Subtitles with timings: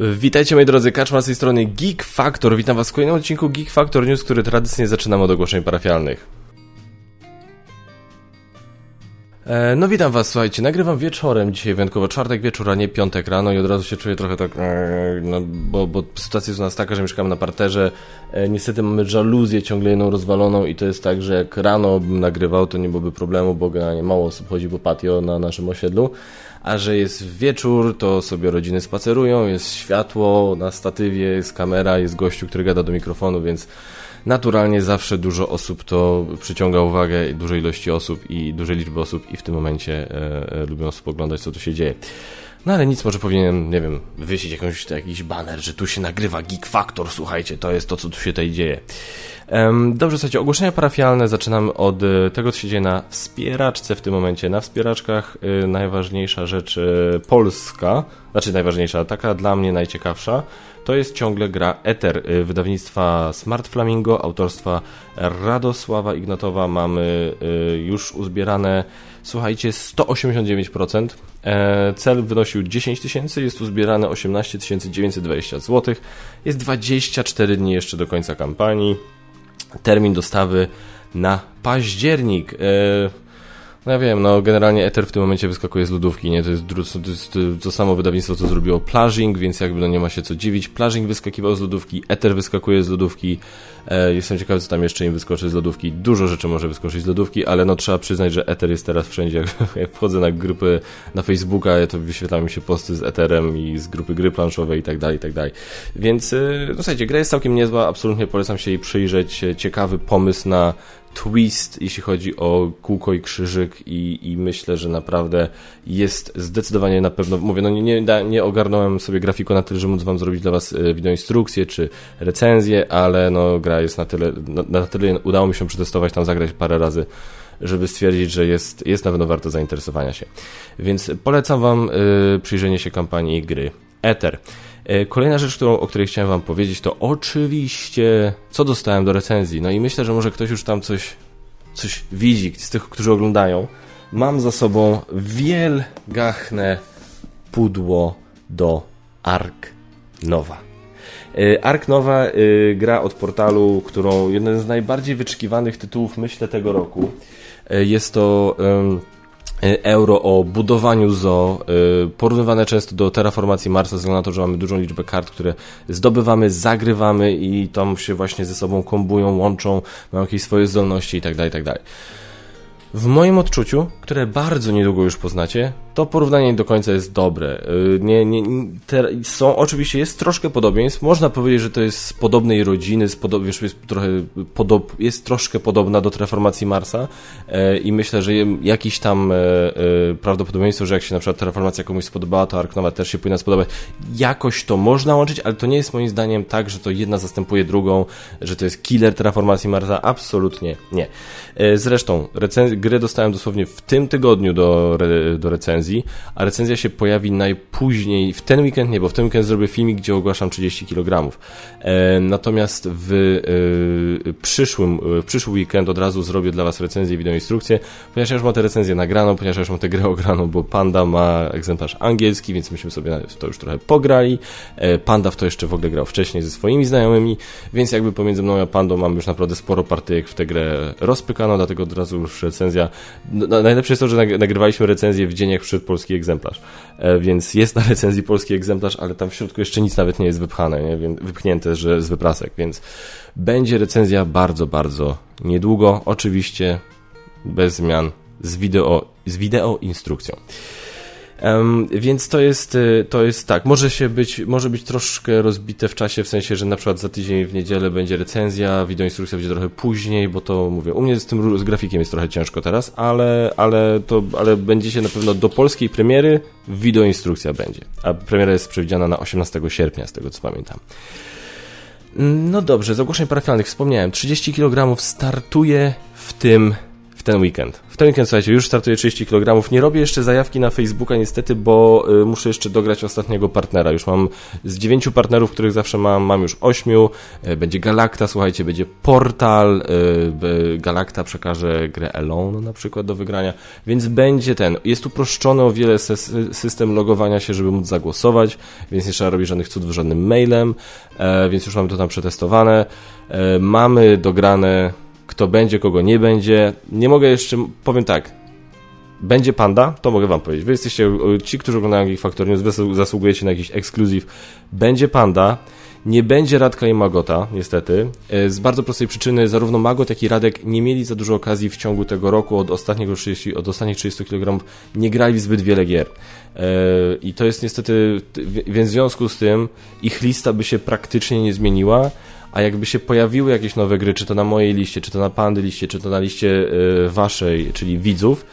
[0.00, 2.56] Witajcie moi drodzy, Kaczma z tej strony Geek Factor.
[2.56, 6.26] Witam was w kolejnym odcinku Geek Factor News, który tradycyjnie zaczynamy od ogłoszeń parafialnych.
[9.46, 13.52] E, no witam was, słuchajcie, nagrywam wieczorem dzisiaj wyjątkowo, czwartek wieczór, a nie piątek rano
[13.52, 16.74] i od razu się czuję trochę tak, e, no, bo, bo sytuacja jest u nas
[16.74, 17.90] taka, że mieszkamy na parterze,
[18.32, 22.20] e, niestety mamy żaluzję ciągle jedną rozwaloną i to jest tak, że jak rano bym
[22.20, 26.10] nagrywał, to nie byłoby problemu, bo generalnie mało osób chodzi po patio na naszym osiedlu,
[26.62, 32.16] a że jest wieczór, to sobie rodziny spacerują, jest światło na statywie, jest kamera, jest
[32.16, 33.68] gościu, który gada do mikrofonu, więc
[34.26, 39.36] naturalnie zawsze dużo osób to przyciąga uwagę, dużej ilości osób i dużej liczby osób i
[39.36, 41.94] w tym momencie e, e, lubią spoglądać, co tu się dzieje.
[42.66, 46.42] No ale nic, może powinienem, nie wiem, wysić jakąś, jakiś baner, że tu się nagrywa
[46.42, 48.80] Geek Factor, słuchajcie, to jest to, co tu się tutaj dzieje.
[49.94, 54.14] Dobrze, słuchajcie, ogłoszenia parafialne zaczynamy od e, tego, co się dzieje na wspieraczce w tym
[54.14, 54.48] momencie.
[54.48, 60.42] Na wspieraczkach e, najważniejsza rzecz e, polska, znaczy najważniejsza, taka dla mnie najciekawsza,
[60.84, 64.80] to jest ciągle gra Ether wydawnictwa Smart Flamingo, autorstwa
[65.16, 66.68] Radosława Ignatowa.
[66.68, 67.34] Mamy
[67.84, 68.84] już uzbierane,
[69.22, 71.08] słuchajcie, 189%.
[71.96, 74.58] Cel wynosił 10 tysięcy, jest uzbierane 18
[74.90, 75.94] 920 zł.
[76.44, 78.96] Jest 24 dni jeszcze do końca kampanii
[79.82, 80.68] termin dostawy
[81.14, 82.54] na październik.
[82.54, 82.56] E,
[83.86, 86.42] no ja wiem, no generalnie Ether w tym momencie wyskakuje z lodówki, nie?
[86.42, 86.62] To jest,
[87.04, 90.34] to jest to samo wydawnictwo, co zrobiło Plaging, więc jakby no nie ma się co
[90.34, 90.68] dziwić.
[90.68, 93.38] Plaging wyskakiwał z lodówki, Ether wyskakuje z lodówki.
[93.88, 95.92] E, jestem ciekawy, co tam jeszcze im wyskoczy z lodówki.
[95.92, 99.44] Dużo rzeczy może wyskoczyć z lodówki, ale no trzeba przyznać, że Ether jest teraz wszędzie.
[99.76, 100.80] Jak wchodzę na grupy
[101.14, 104.82] na Facebooka, to wyświetla mi się posty z Etherem i z grupy gry planszowej i
[104.82, 105.52] tak dalej, i tak dalej.
[105.96, 109.44] Więc, e, no słuchajcie, gra jest całkiem niezła, absolutnie polecam się jej przyjrzeć.
[109.56, 110.74] Ciekawy pomysł na
[111.14, 115.48] twist, jeśli chodzi o kółko i krzyżyk i, i myślę, że naprawdę
[115.86, 119.88] jest zdecydowanie na pewno, mówię, no nie, nie, nie ogarnąłem sobie grafiku na tyle, że
[119.88, 121.88] móc wam zrobić dla was e, wideoinstrukcję czy
[122.20, 126.24] recenzję, ale no gra jest na tyle, na, na tyle udało mi się przetestować, tam
[126.24, 127.06] zagrać parę razy,
[127.60, 130.26] żeby stwierdzić, że jest, jest na pewno warto zainteresowania się.
[130.78, 133.70] Więc polecam wam y, przyjrzenie się kampanii gry
[134.02, 134.38] Ether.
[134.84, 139.62] E, kolejna rzecz, którą, o której chciałem Wam powiedzieć, to oczywiście, co dostałem do recenzji.
[139.62, 141.16] No i myślę, że może ktoś już tam coś,
[141.74, 143.66] coś widzi, z tych, którzy oglądają.
[144.12, 146.78] Mam za sobą wielgachne
[147.52, 148.14] pudło
[148.50, 148.82] do
[149.22, 149.66] Ark
[150.22, 150.58] Nowa.
[151.38, 152.32] E, Ark Nowa e,
[152.74, 157.10] gra od portalu, którą jeden z najbardziej wyczekiwanych tytułów, myślę, tego roku.
[157.70, 159.19] Jest to E,
[159.82, 161.58] euro o budowaniu zoo,
[162.04, 165.30] e, porównywane często do terraformacji Marsa, ze względu na to, że mamy dużą liczbę kart,
[165.30, 165.54] które
[165.88, 169.82] zdobywamy, zagrywamy i tam się właśnie ze sobą kombują, łączą,
[170.12, 171.72] mają jakieś swoje zdolności itd., tak itd.
[171.72, 171.82] Tak
[172.94, 177.62] w moim odczuciu, które bardzo niedługo już poznacie, to porównanie nie do końca jest dobre.
[177.96, 178.42] Y, nie, nie,
[178.86, 181.02] te, są, oczywiście jest troszkę podobieństw.
[181.02, 184.08] Można powiedzieć, że to jest z podobnej rodziny, z wiesz, jest, trochę
[184.54, 187.08] podob, jest troszkę podobna do Terraformacji Marsa
[187.48, 191.84] e, i myślę, że jakiś tam e, e, prawdopodobieństwo, że jak się na przykład Terraformacja
[191.84, 193.68] komuś spodobała, to Arknowa też się powinna spodobać.
[194.16, 197.64] Jakoś to można łączyć, ale to nie jest moim zdaniem tak, że to jedna zastępuje
[197.64, 198.04] drugą,
[198.40, 200.02] że to jest killer Terraformacji Marsa.
[200.02, 201.06] Absolutnie nie.
[201.54, 202.28] E, zresztą,
[202.76, 204.98] grę dostałem dosłownie w tym tygodniu do,
[205.38, 206.04] do recenzji recenzji,
[206.34, 209.98] a recenzja się pojawi najpóźniej, w ten weekend nie, bo w ten weekend zrobię filmik,
[209.98, 211.36] gdzie ogłaszam 30 kg.
[211.80, 213.12] E, natomiast w
[214.28, 217.78] e, przyszłym, w przyszły weekend od razu zrobię dla Was recenzję, wideoinstrukcję,
[218.14, 220.64] ponieważ ja już mam tę recenzję nagraną, ponieważ ja już mam tę grę ograną, bo
[220.64, 224.38] Panda ma egzemplarz angielski, więc myśmy sobie w to już trochę pograli.
[224.76, 227.36] E, Panda w to jeszcze w ogóle grał wcześniej ze swoimi znajomymi,
[227.72, 231.56] więc jakby pomiędzy mną a Pandą mam już naprawdę sporo partyjek w tę grę rozpykano,
[231.56, 232.88] dlatego od razu już recenzja.
[233.32, 236.60] No, najlepsze jest to, że nagrywaliśmy recenzję w dzień jak przyszedł polski egzemplarz.
[236.98, 240.26] E, więc jest na recenzji polski egzemplarz, ale tam w środku jeszcze nic nawet nie
[240.26, 240.96] jest wypchane, nie?
[241.20, 242.80] wypchnięte że z wyprasek, więc
[243.36, 246.02] będzie recenzja bardzo, bardzo niedługo.
[246.04, 246.78] Oczywiście
[247.44, 250.36] bez zmian z wideo, z wideo instrukcją.
[251.42, 255.88] Um, więc to jest, y, to jest tak, może się być, może być troszkę rozbite
[255.88, 259.50] w czasie, w sensie, że na przykład za tydzień w niedzielę będzie recenzja, wideoinstrukcja będzie
[259.50, 262.92] trochę później, bo to mówię, u mnie z tym z grafikiem jest trochę ciężko teraz,
[262.96, 268.52] ale, ale to, ale będzie się na pewno do polskiej premiery wideoinstrukcja będzie, a premiera
[268.52, 270.78] jest przewidziana na 18 sierpnia, z tego co pamiętam.
[272.50, 276.74] No dobrze, z ogłoszeń parafialnych wspomniałem, 30 kg startuje w tym
[277.20, 277.80] w ten weekend.
[277.88, 279.70] W ten weekend, słuchajcie, już startuję 30 kg.
[279.72, 283.92] Nie robię jeszcze zajawki na Facebooka niestety, bo y, muszę jeszcze dograć ostatniego partnera.
[283.92, 284.28] Już mam
[284.64, 287.10] z dziewięciu partnerów, których zawsze mam, mam już ośmiu.
[287.48, 289.82] Y, będzie Galacta, słuchajcie, będzie Portal.
[290.74, 293.52] Y, Galacta przekaże grę Alone na przykład do wygrania,
[293.86, 294.76] więc będzie ten.
[294.84, 295.98] Jest uproszczony o wiele
[296.52, 298.58] system logowania się, żeby móc zagłosować,
[298.92, 300.74] więc nie trzeba robić żadnych cudów żadnym mailem,
[301.18, 302.86] e, więc już mamy to tam przetestowane.
[303.28, 304.92] E, mamy dograne
[305.30, 306.72] kto będzie, kogo nie będzie.
[306.92, 308.32] Nie mogę jeszcze, powiem tak,
[309.20, 310.66] będzie Panda, to mogę wam powiedzieć.
[310.66, 311.10] Wy jesteście,
[311.44, 312.60] ci, którzy oglądają Geek Factor News,
[312.92, 314.26] zasługujecie na jakiś ekskluzyw.
[314.72, 315.58] Będzie Panda,
[316.06, 318.08] nie będzie Radka i Magota, niestety.
[318.30, 321.70] E, z bardzo prostej przyczyny zarówno Magot, jak i Radek nie mieli za dużo okazji
[321.70, 325.84] w ciągu tego roku, od, ostatniego 30, od ostatnich 30 kg nie grali zbyt wiele
[325.84, 326.06] gier.
[326.56, 326.62] E,
[327.22, 328.20] I to jest niestety,
[328.66, 329.68] więc w związku z tym
[330.02, 332.10] ich lista by się praktycznie nie zmieniła,
[332.52, 335.30] a jakby się pojawiły jakieś nowe gry, czy to na mojej liście, czy to na
[335.30, 336.66] Pandy liście, czy to na liście
[337.04, 338.44] e, waszej, czyli widzów,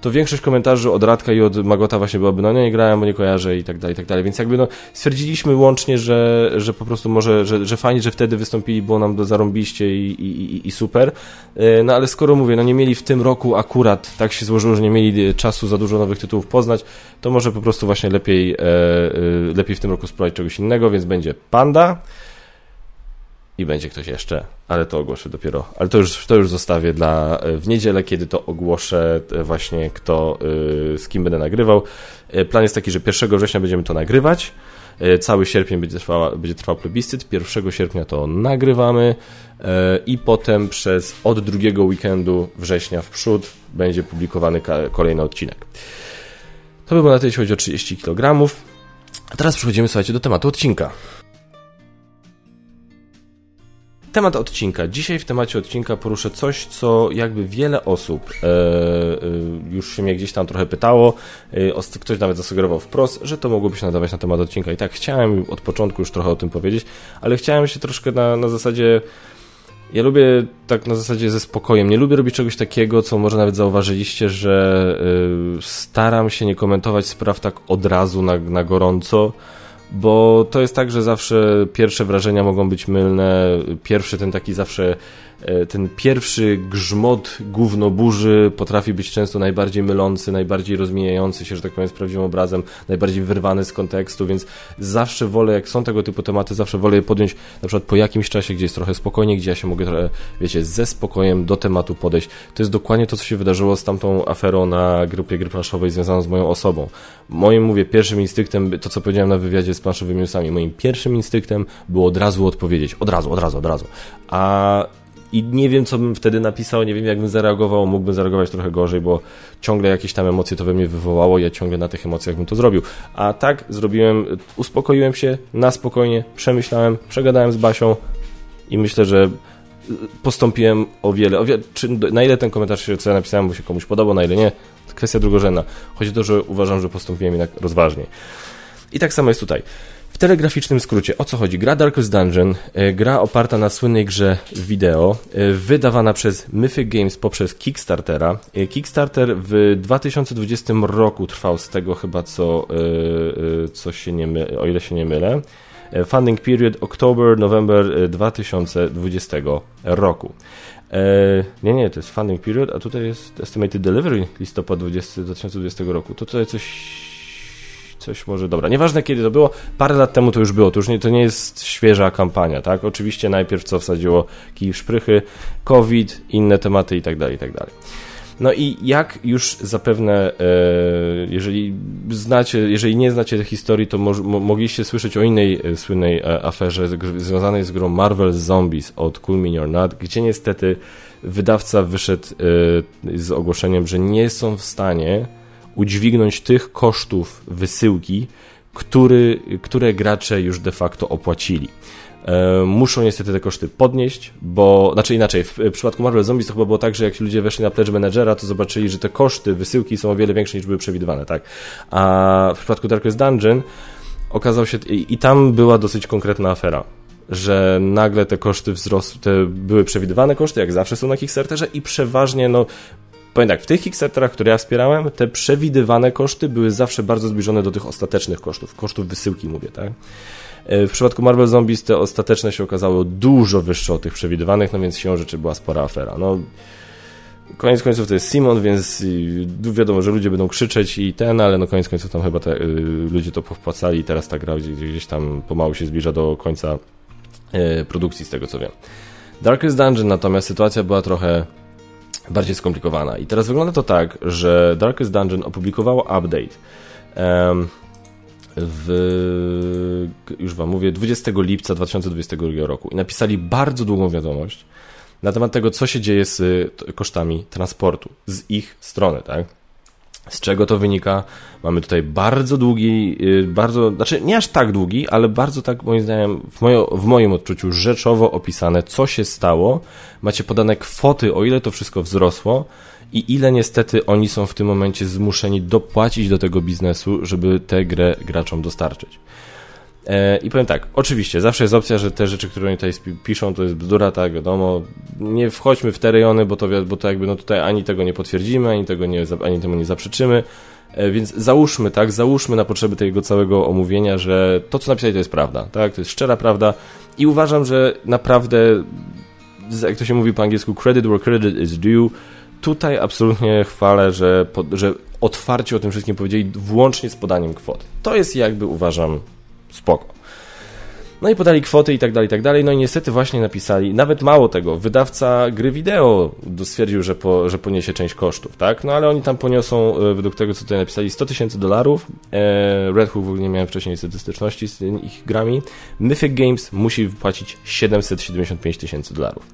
[0.00, 3.14] to większość komentarzy od Radka i od Magota właśnie byłaby, no nie grałem, bo nie
[3.14, 4.24] kojarzę i tak dalej, i tak dalej.
[4.24, 8.36] Więc jakby no stwierdziliśmy łącznie, że, że po prostu może, że, że fajnie, że wtedy
[8.36, 11.12] wystąpili, było nam do zarąbiście i, i, i super.
[11.56, 14.76] E, no ale skoro mówię, no nie mieli w tym roku akurat, tak się złożyło,
[14.76, 16.84] że nie mieli czasu za dużo nowych tytułów poznać,
[17.20, 19.12] to może po prostu właśnie lepiej, e, e,
[19.54, 21.98] lepiej w tym roku spróbować czegoś innego, więc będzie Panda,
[23.58, 25.66] i będzie ktoś jeszcze, ale to ogłoszę dopiero.
[25.76, 29.90] Ale to już, to już zostawię dla e, w niedzielę, kiedy to ogłoszę e, właśnie
[29.90, 30.38] kto,
[30.94, 31.82] e, z kim będę nagrywał.
[32.50, 34.52] Plan jest taki, że 1 września będziemy to nagrywać.
[35.20, 37.32] Cały sierpień będzie, trwała, będzie trwał plebiscyt.
[37.32, 39.14] 1 sierpnia to nagrywamy
[40.06, 44.60] i potem przez od drugiego weekendu września w przód będzie publikowany
[44.92, 45.66] kolejny odcinek.
[46.86, 48.50] To by było na tyle, jeśli chodzi o 30 kg.
[49.30, 50.90] A teraz przechodzimy, słuchajcie, do tematu odcinka.
[54.16, 54.88] Temat odcinka.
[54.88, 59.18] Dzisiaj w temacie odcinka poruszę coś, co jakby wiele osób e, e,
[59.70, 61.14] już się mnie gdzieś tam trochę pytało.
[61.52, 64.72] E, ktoś nawet zasugerował wprost, że to mogłoby się nadawać na temat odcinka.
[64.72, 66.84] I tak chciałem od początku już trochę o tym powiedzieć,
[67.20, 69.00] ale chciałem się troszkę na, na zasadzie.
[69.92, 71.90] Ja lubię tak na zasadzie ze spokojem.
[71.90, 74.96] Nie lubię robić czegoś takiego, co może nawet zauważyliście, że
[75.58, 79.32] y, staram się nie komentować spraw tak od razu na, na gorąco
[79.92, 83.48] bo to jest tak, że zawsze pierwsze wrażenia mogą być mylne.
[83.82, 84.96] Pierwszy ten taki zawsze
[85.68, 91.72] ten pierwszy grzmot gówno burzy potrafi być często najbardziej mylący, najbardziej rozmijający się, że tak
[91.72, 94.46] powiem, z prawdziwym obrazem, najbardziej wyrwany z kontekstu, więc
[94.78, 98.28] zawsze wolę, jak są tego typu tematy, zawsze wolę je podjąć na przykład po jakimś
[98.28, 100.10] czasie, gdzie jest trochę spokojnie, gdzie ja się mogę trochę,
[100.40, 102.28] wiecie, ze spokojem do tematu podejść.
[102.54, 106.22] To jest dokładnie to, co się wydarzyło z tamtą aferą na grupie gry planszowej związaną
[106.22, 106.88] z moją osobą.
[107.28, 111.66] Moim, mówię, pierwszym instynktem, to co powiedziałem na wywiadzie z planszowymi newsami, moim pierwszym instynktem
[111.88, 112.94] było od razu odpowiedzieć.
[112.94, 113.84] Od razu, od razu, od razu.
[114.28, 114.86] A
[115.32, 118.70] i nie wiem, co bym wtedy napisał, nie wiem, jak bym zareagował, mógłbym zareagować trochę
[118.70, 119.20] gorzej, bo
[119.60, 122.56] ciągle jakieś tam emocje to we mnie wywołało, ja ciągle na tych emocjach bym to
[122.56, 122.82] zrobił.
[123.14, 124.26] A tak zrobiłem,
[124.56, 127.96] uspokoiłem się na spokojnie, przemyślałem, przegadałem z Basią
[128.70, 129.30] i myślę, że
[130.22, 133.62] postąpiłem o wiele, o wiele czy, na ile ten komentarz, co ja napisałem, mu się
[133.62, 134.52] komuś podobał, na ile nie,
[134.88, 135.64] to kwestia drugorzędna.
[135.94, 138.06] Chodzi o to, że uważam, że postąpiłem jednak rozważniej.
[138.92, 139.62] I tak samo jest tutaj.
[140.16, 141.58] W telegraficznym skrócie, o co chodzi?
[141.58, 147.16] Gra Darkest Dungeon, e, gra oparta na słynnej grze wideo, e, wydawana przez Mythic Games
[147.16, 148.38] poprzez Kickstartera.
[148.54, 152.66] E, Kickstarter w 2020 roku trwał z tego chyba, co,
[153.72, 155.40] co się nie my, o ile się nie mylę.
[156.06, 159.36] Funding period October, November 2020
[159.84, 160.32] roku.
[161.62, 166.14] nie, nie, to jest funding period, a tutaj jest estimated delivery listopad 20, 2020 roku.
[166.14, 167.15] To tutaj coś
[168.06, 170.88] coś może, dobra, nieważne kiedy to było, parę lat temu to już było, to już
[170.88, 172.84] nie, to nie jest świeża kampania, tak?
[172.84, 175.22] Oczywiście najpierw co wsadziło kij szprychy,
[175.64, 177.72] COVID, inne tematy i tak dalej, i tak dalej.
[178.40, 180.44] No i jak już zapewne, e,
[181.30, 181.74] jeżeli
[182.10, 186.42] znacie, jeżeli nie znacie tej historii, to mo mogliście słyszeć o innej e, słynnej e,
[186.42, 190.76] aferze związanej z grą Marvel Zombies od Cool Me or Not, gdzie niestety
[191.22, 192.26] wydawca wyszedł
[193.14, 195.26] z ogłoszeniem, że nie są w stanie
[195.76, 198.26] udźwignąć tych kosztów wysyłki,
[198.74, 201.68] który, które gracze już de facto opłacili.
[202.26, 206.64] E, muszą niestety te koszty podnieść, bo, znaczy inaczej, w, przypadku Marvel Zombies to chyba
[206.64, 209.96] było tak, że jak ludzie weszli na Pledge Managera, to zobaczyli, że te koszty wysyłki
[209.96, 211.42] są o wiele większe niż były przewidywane, tak?
[211.90, 213.62] A w przypadku Darkest Dungeon
[214.30, 216.84] okazał się, i, i tam była dosyć konkretna afera,
[217.28, 221.82] że nagle te koszty wzrosły, te były przewidywane koszty, jak zawsze są na Kickstarterze i
[221.82, 222.66] przeważnie no,
[223.36, 227.62] Powiem tak, w tych Kickstarterach, które ja wspierałem, te przewidywane koszty były zawsze bardzo zbliżone
[227.62, 229.92] do tych ostatecznych kosztów, kosztów wysyłki mówię, tak?
[230.66, 234.78] E, w przypadku Marvel Zombies te ostateczne się okazały dużo wyższe od tych przewidywanych, no
[234.78, 236.14] więc siłą rzeczy była spora afera.
[236.18, 236.38] No,
[237.56, 239.04] Koniec końców to jest Simon, więc
[239.60, 242.66] wiadomo, że ludzie będą krzyczeć i ten, ale no koniec końców tam chyba te, y,
[243.12, 246.78] ludzie to powpłacali i teraz ta gra gdzieś, gdzieś tam pomału się zbliża do końca
[247.80, 248.70] y, produkcji, z tego co wiem.
[249.42, 251.46] Darkest Dungeon natomiast sytuacja była trochę
[252.30, 253.18] bardziej skomplikowana.
[253.18, 256.56] I teraz wygląda to tak, że Darkest Dungeon opublikowało update
[257.16, 257.68] um,
[258.56, 264.64] w, już wam mówię, 20 lipca 2022 roku i napisali bardzo długą wiadomość
[265.22, 266.42] na temat tego, co się dzieje z
[266.94, 269.46] kosztami transportu z ich strony, tak?
[270.28, 271.24] Z czego to wynika?
[271.62, 276.00] Mamy tutaj bardzo długi, y, bardzo, znaczy nie aż tak długi, ale bardzo tak moim
[276.00, 279.80] zdaniem, w, mojo, w moim odczuciu rzeczowo opisane, co się stało.
[280.22, 282.64] Macie podane kwoty, o ile to wszystko wzrosło
[283.12, 287.84] i ile niestety oni są w tym momencie zmuszeni dopłacić do tego biznesu, żeby tę
[287.84, 289.18] grę graczom dostarczyć.
[290.06, 292.92] E, I powiem tak, oczywiście, zawsze jest opcja, że te rzeczy, które oni tutaj
[293.24, 294.82] piszą, to jest bzdura, tak, wiadomo.
[295.20, 298.12] Nie wchodźmy w te rejony, bo to, bo to jakby, no tutaj ani tego nie
[298.12, 300.42] potwierdzimy, ani tego nie, ani temu nie zaprzeczymy.
[300.92, 305.18] E, więc załóżmy, tak, załóżmy na potrzeby tego całego omówienia, że to, co napisali, to
[305.18, 306.74] jest prawda, tak, to jest szczera prawda.
[307.18, 308.58] I uważam, że naprawdę,
[309.82, 312.10] jak to się mówi po angielsku, credit where credit is due,
[312.60, 317.84] tutaj absolutnie chwalę, że, że otwarcie o tym wszystkim powiedzieli, włącznie z podaniem kwot.
[318.02, 319.20] To jest jakby, uważam,
[319.76, 320.16] spoko.
[321.22, 322.64] No i podali kwoty i tak dalej, i tak dalej.
[322.64, 327.58] No i niestety właśnie napisali, nawet mało tego, wydawca gry wideo stwierdził, że, po, że
[327.58, 328.84] poniesie część kosztów, tak?
[328.84, 332.06] No ale oni tam poniosą, e, według tego co tutaj napisali, 100 tysięcy dolarów.
[332.32, 335.62] E, Red Hook w ogóle nie miałem wcześniej statystyczności z ich grami.
[336.00, 339.46] Mythic Games musi wypłacić 775 tysięcy dolarów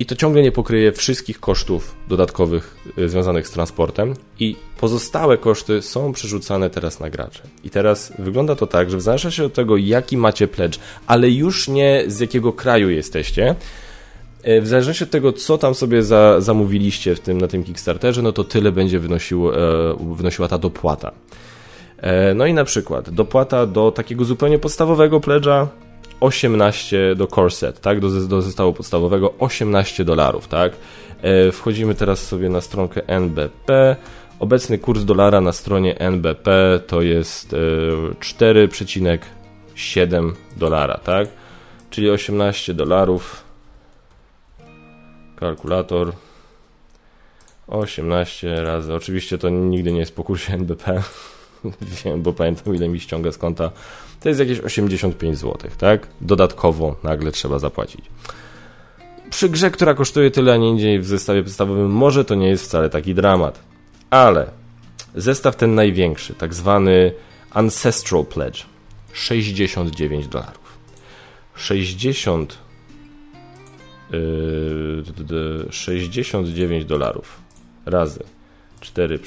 [0.00, 5.82] i to ciągle nie pokryje wszystkich kosztów dodatkowych y, związanych z transportem i pozostałe koszty
[5.82, 7.42] są przerzucane teraz na gracze.
[7.64, 11.68] I teraz wygląda to tak, że w zależności od tego, jaki macie pledge, ale już
[11.68, 13.54] nie z jakiego kraju jesteście,
[14.48, 18.22] y, w zależności od tego, co tam sobie za, zamówiliście w tym, na tym Kickstarterze,
[18.22, 19.54] no to tyle będzie wynosił, e,
[20.14, 21.12] wynosiła ta dopłata.
[21.98, 25.66] E, no i na przykład dopłata do takiego zupełnie podstawowego pledge'a
[26.20, 30.72] 18 do core set, tak, do, do zestawu podstawowego 18 dolarów, tak.
[31.22, 33.96] E, wchodzimy teraz sobie na stronkę NBP.
[34.38, 37.56] Obecny kurs dolara na stronie NBP to jest e,
[38.20, 41.28] 4,7 dolara, tak?
[41.90, 43.44] Czyli 18 dolarów.
[45.36, 46.12] Kalkulator.
[47.66, 48.94] 18 razy.
[48.94, 51.02] Oczywiście to nigdy nie jest po kursie NBP.
[52.04, 53.70] Wiem, bo pamiętam ile mi ściąga z konta
[54.20, 56.06] to jest jakieś 85 zł, tak?
[56.20, 58.04] Dodatkowo nagle trzeba zapłacić.
[59.30, 62.64] Przy grze, która kosztuje tyle, a nie indziej w zestawie podstawowym, może to nie jest
[62.64, 63.60] wcale taki dramat.
[64.10, 64.50] Ale
[65.14, 67.12] zestaw ten największy, tak zwany
[67.50, 68.66] Ancestral Pledge,
[69.12, 70.78] 69 dolarów.
[71.54, 72.58] 60
[74.10, 75.02] yy,
[75.70, 77.40] 69 dolarów
[77.86, 78.24] razy
[78.80, 79.18] 4,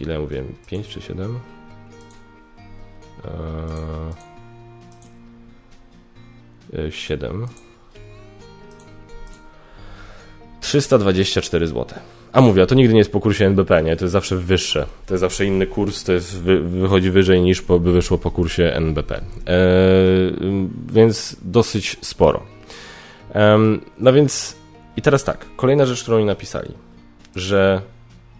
[0.00, 0.54] ile mówiłem?
[0.66, 1.38] 5 czy 7?
[3.24, 4.28] Eee
[6.90, 7.46] 7.
[10.60, 11.98] 324 zł.
[12.32, 13.96] A mówię, a to nigdy nie jest po kursie NBP, nie?
[13.96, 14.86] To jest zawsze wyższe.
[15.06, 18.30] To jest zawsze inny kurs, to jest, wy, wychodzi wyżej niż po, by wyszło po
[18.30, 19.14] kursie NBP.
[19.16, 19.22] Eee,
[20.92, 22.42] więc dosyć sporo.
[23.34, 24.56] Eee, no więc
[24.96, 26.70] i teraz tak, kolejna rzecz, którą mi napisali,
[27.36, 27.82] że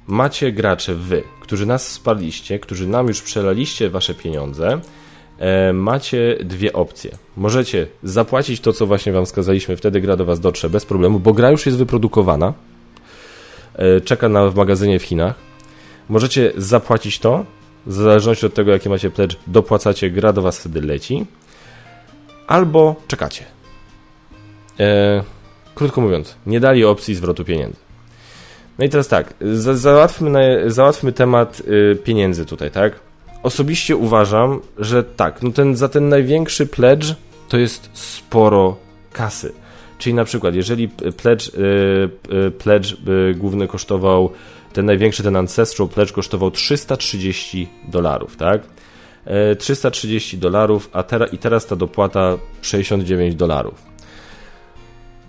[0.07, 4.81] macie gracze wy, którzy nas wsparliście, którzy nam już przelaliście wasze pieniądze, E,
[5.73, 7.11] macie dwie opcje.
[7.37, 11.33] Możecie zapłacić to, co właśnie Wam wskazaliśmy, wtedy gra do Was dotrze bez problemu, bo
[11.33, 12.53] gra już jest wyprodukowana,
[13.75, 15.35] e, czeka na w magazynie w Chinach.
[16.09, 17.45] Możecie zapłacić to,
[17.87, 21.27] w zależności od tego, jaki macie pledge, dopłacacie, gra do Was wtedy leci,
[22.47, 23.45] albo czekacie.
[24.81, 25.23] E,
[25.75, 27.89] krótko mówiąc, nie dali opcji zwrotu pieniędzy.
[28.79, 29.35] No i teraz tak,
[29.75, 33.01] załatwmy, załatwmy temat y, pieniędzy tutaj, tak?
[33.43, 37.15] Osobiście uważam, że tak, no ten, za ten największy pledge
[37.49, 38.77] to jest sporo
[39.13, 39.53] kasy.
[39.99, 41.51] Czyli na przykład, jeżeli pledge,
[42.33, 44.31] yy, pledge yy, główny kosztował,
[44.73, 48.63] ten największy, ten Ancestral Pledge kosztował 330 dolarów, tak?
[49.59, 53.83] 330 dolarów, a teraz i teraz ta dopłata 69 dolarów.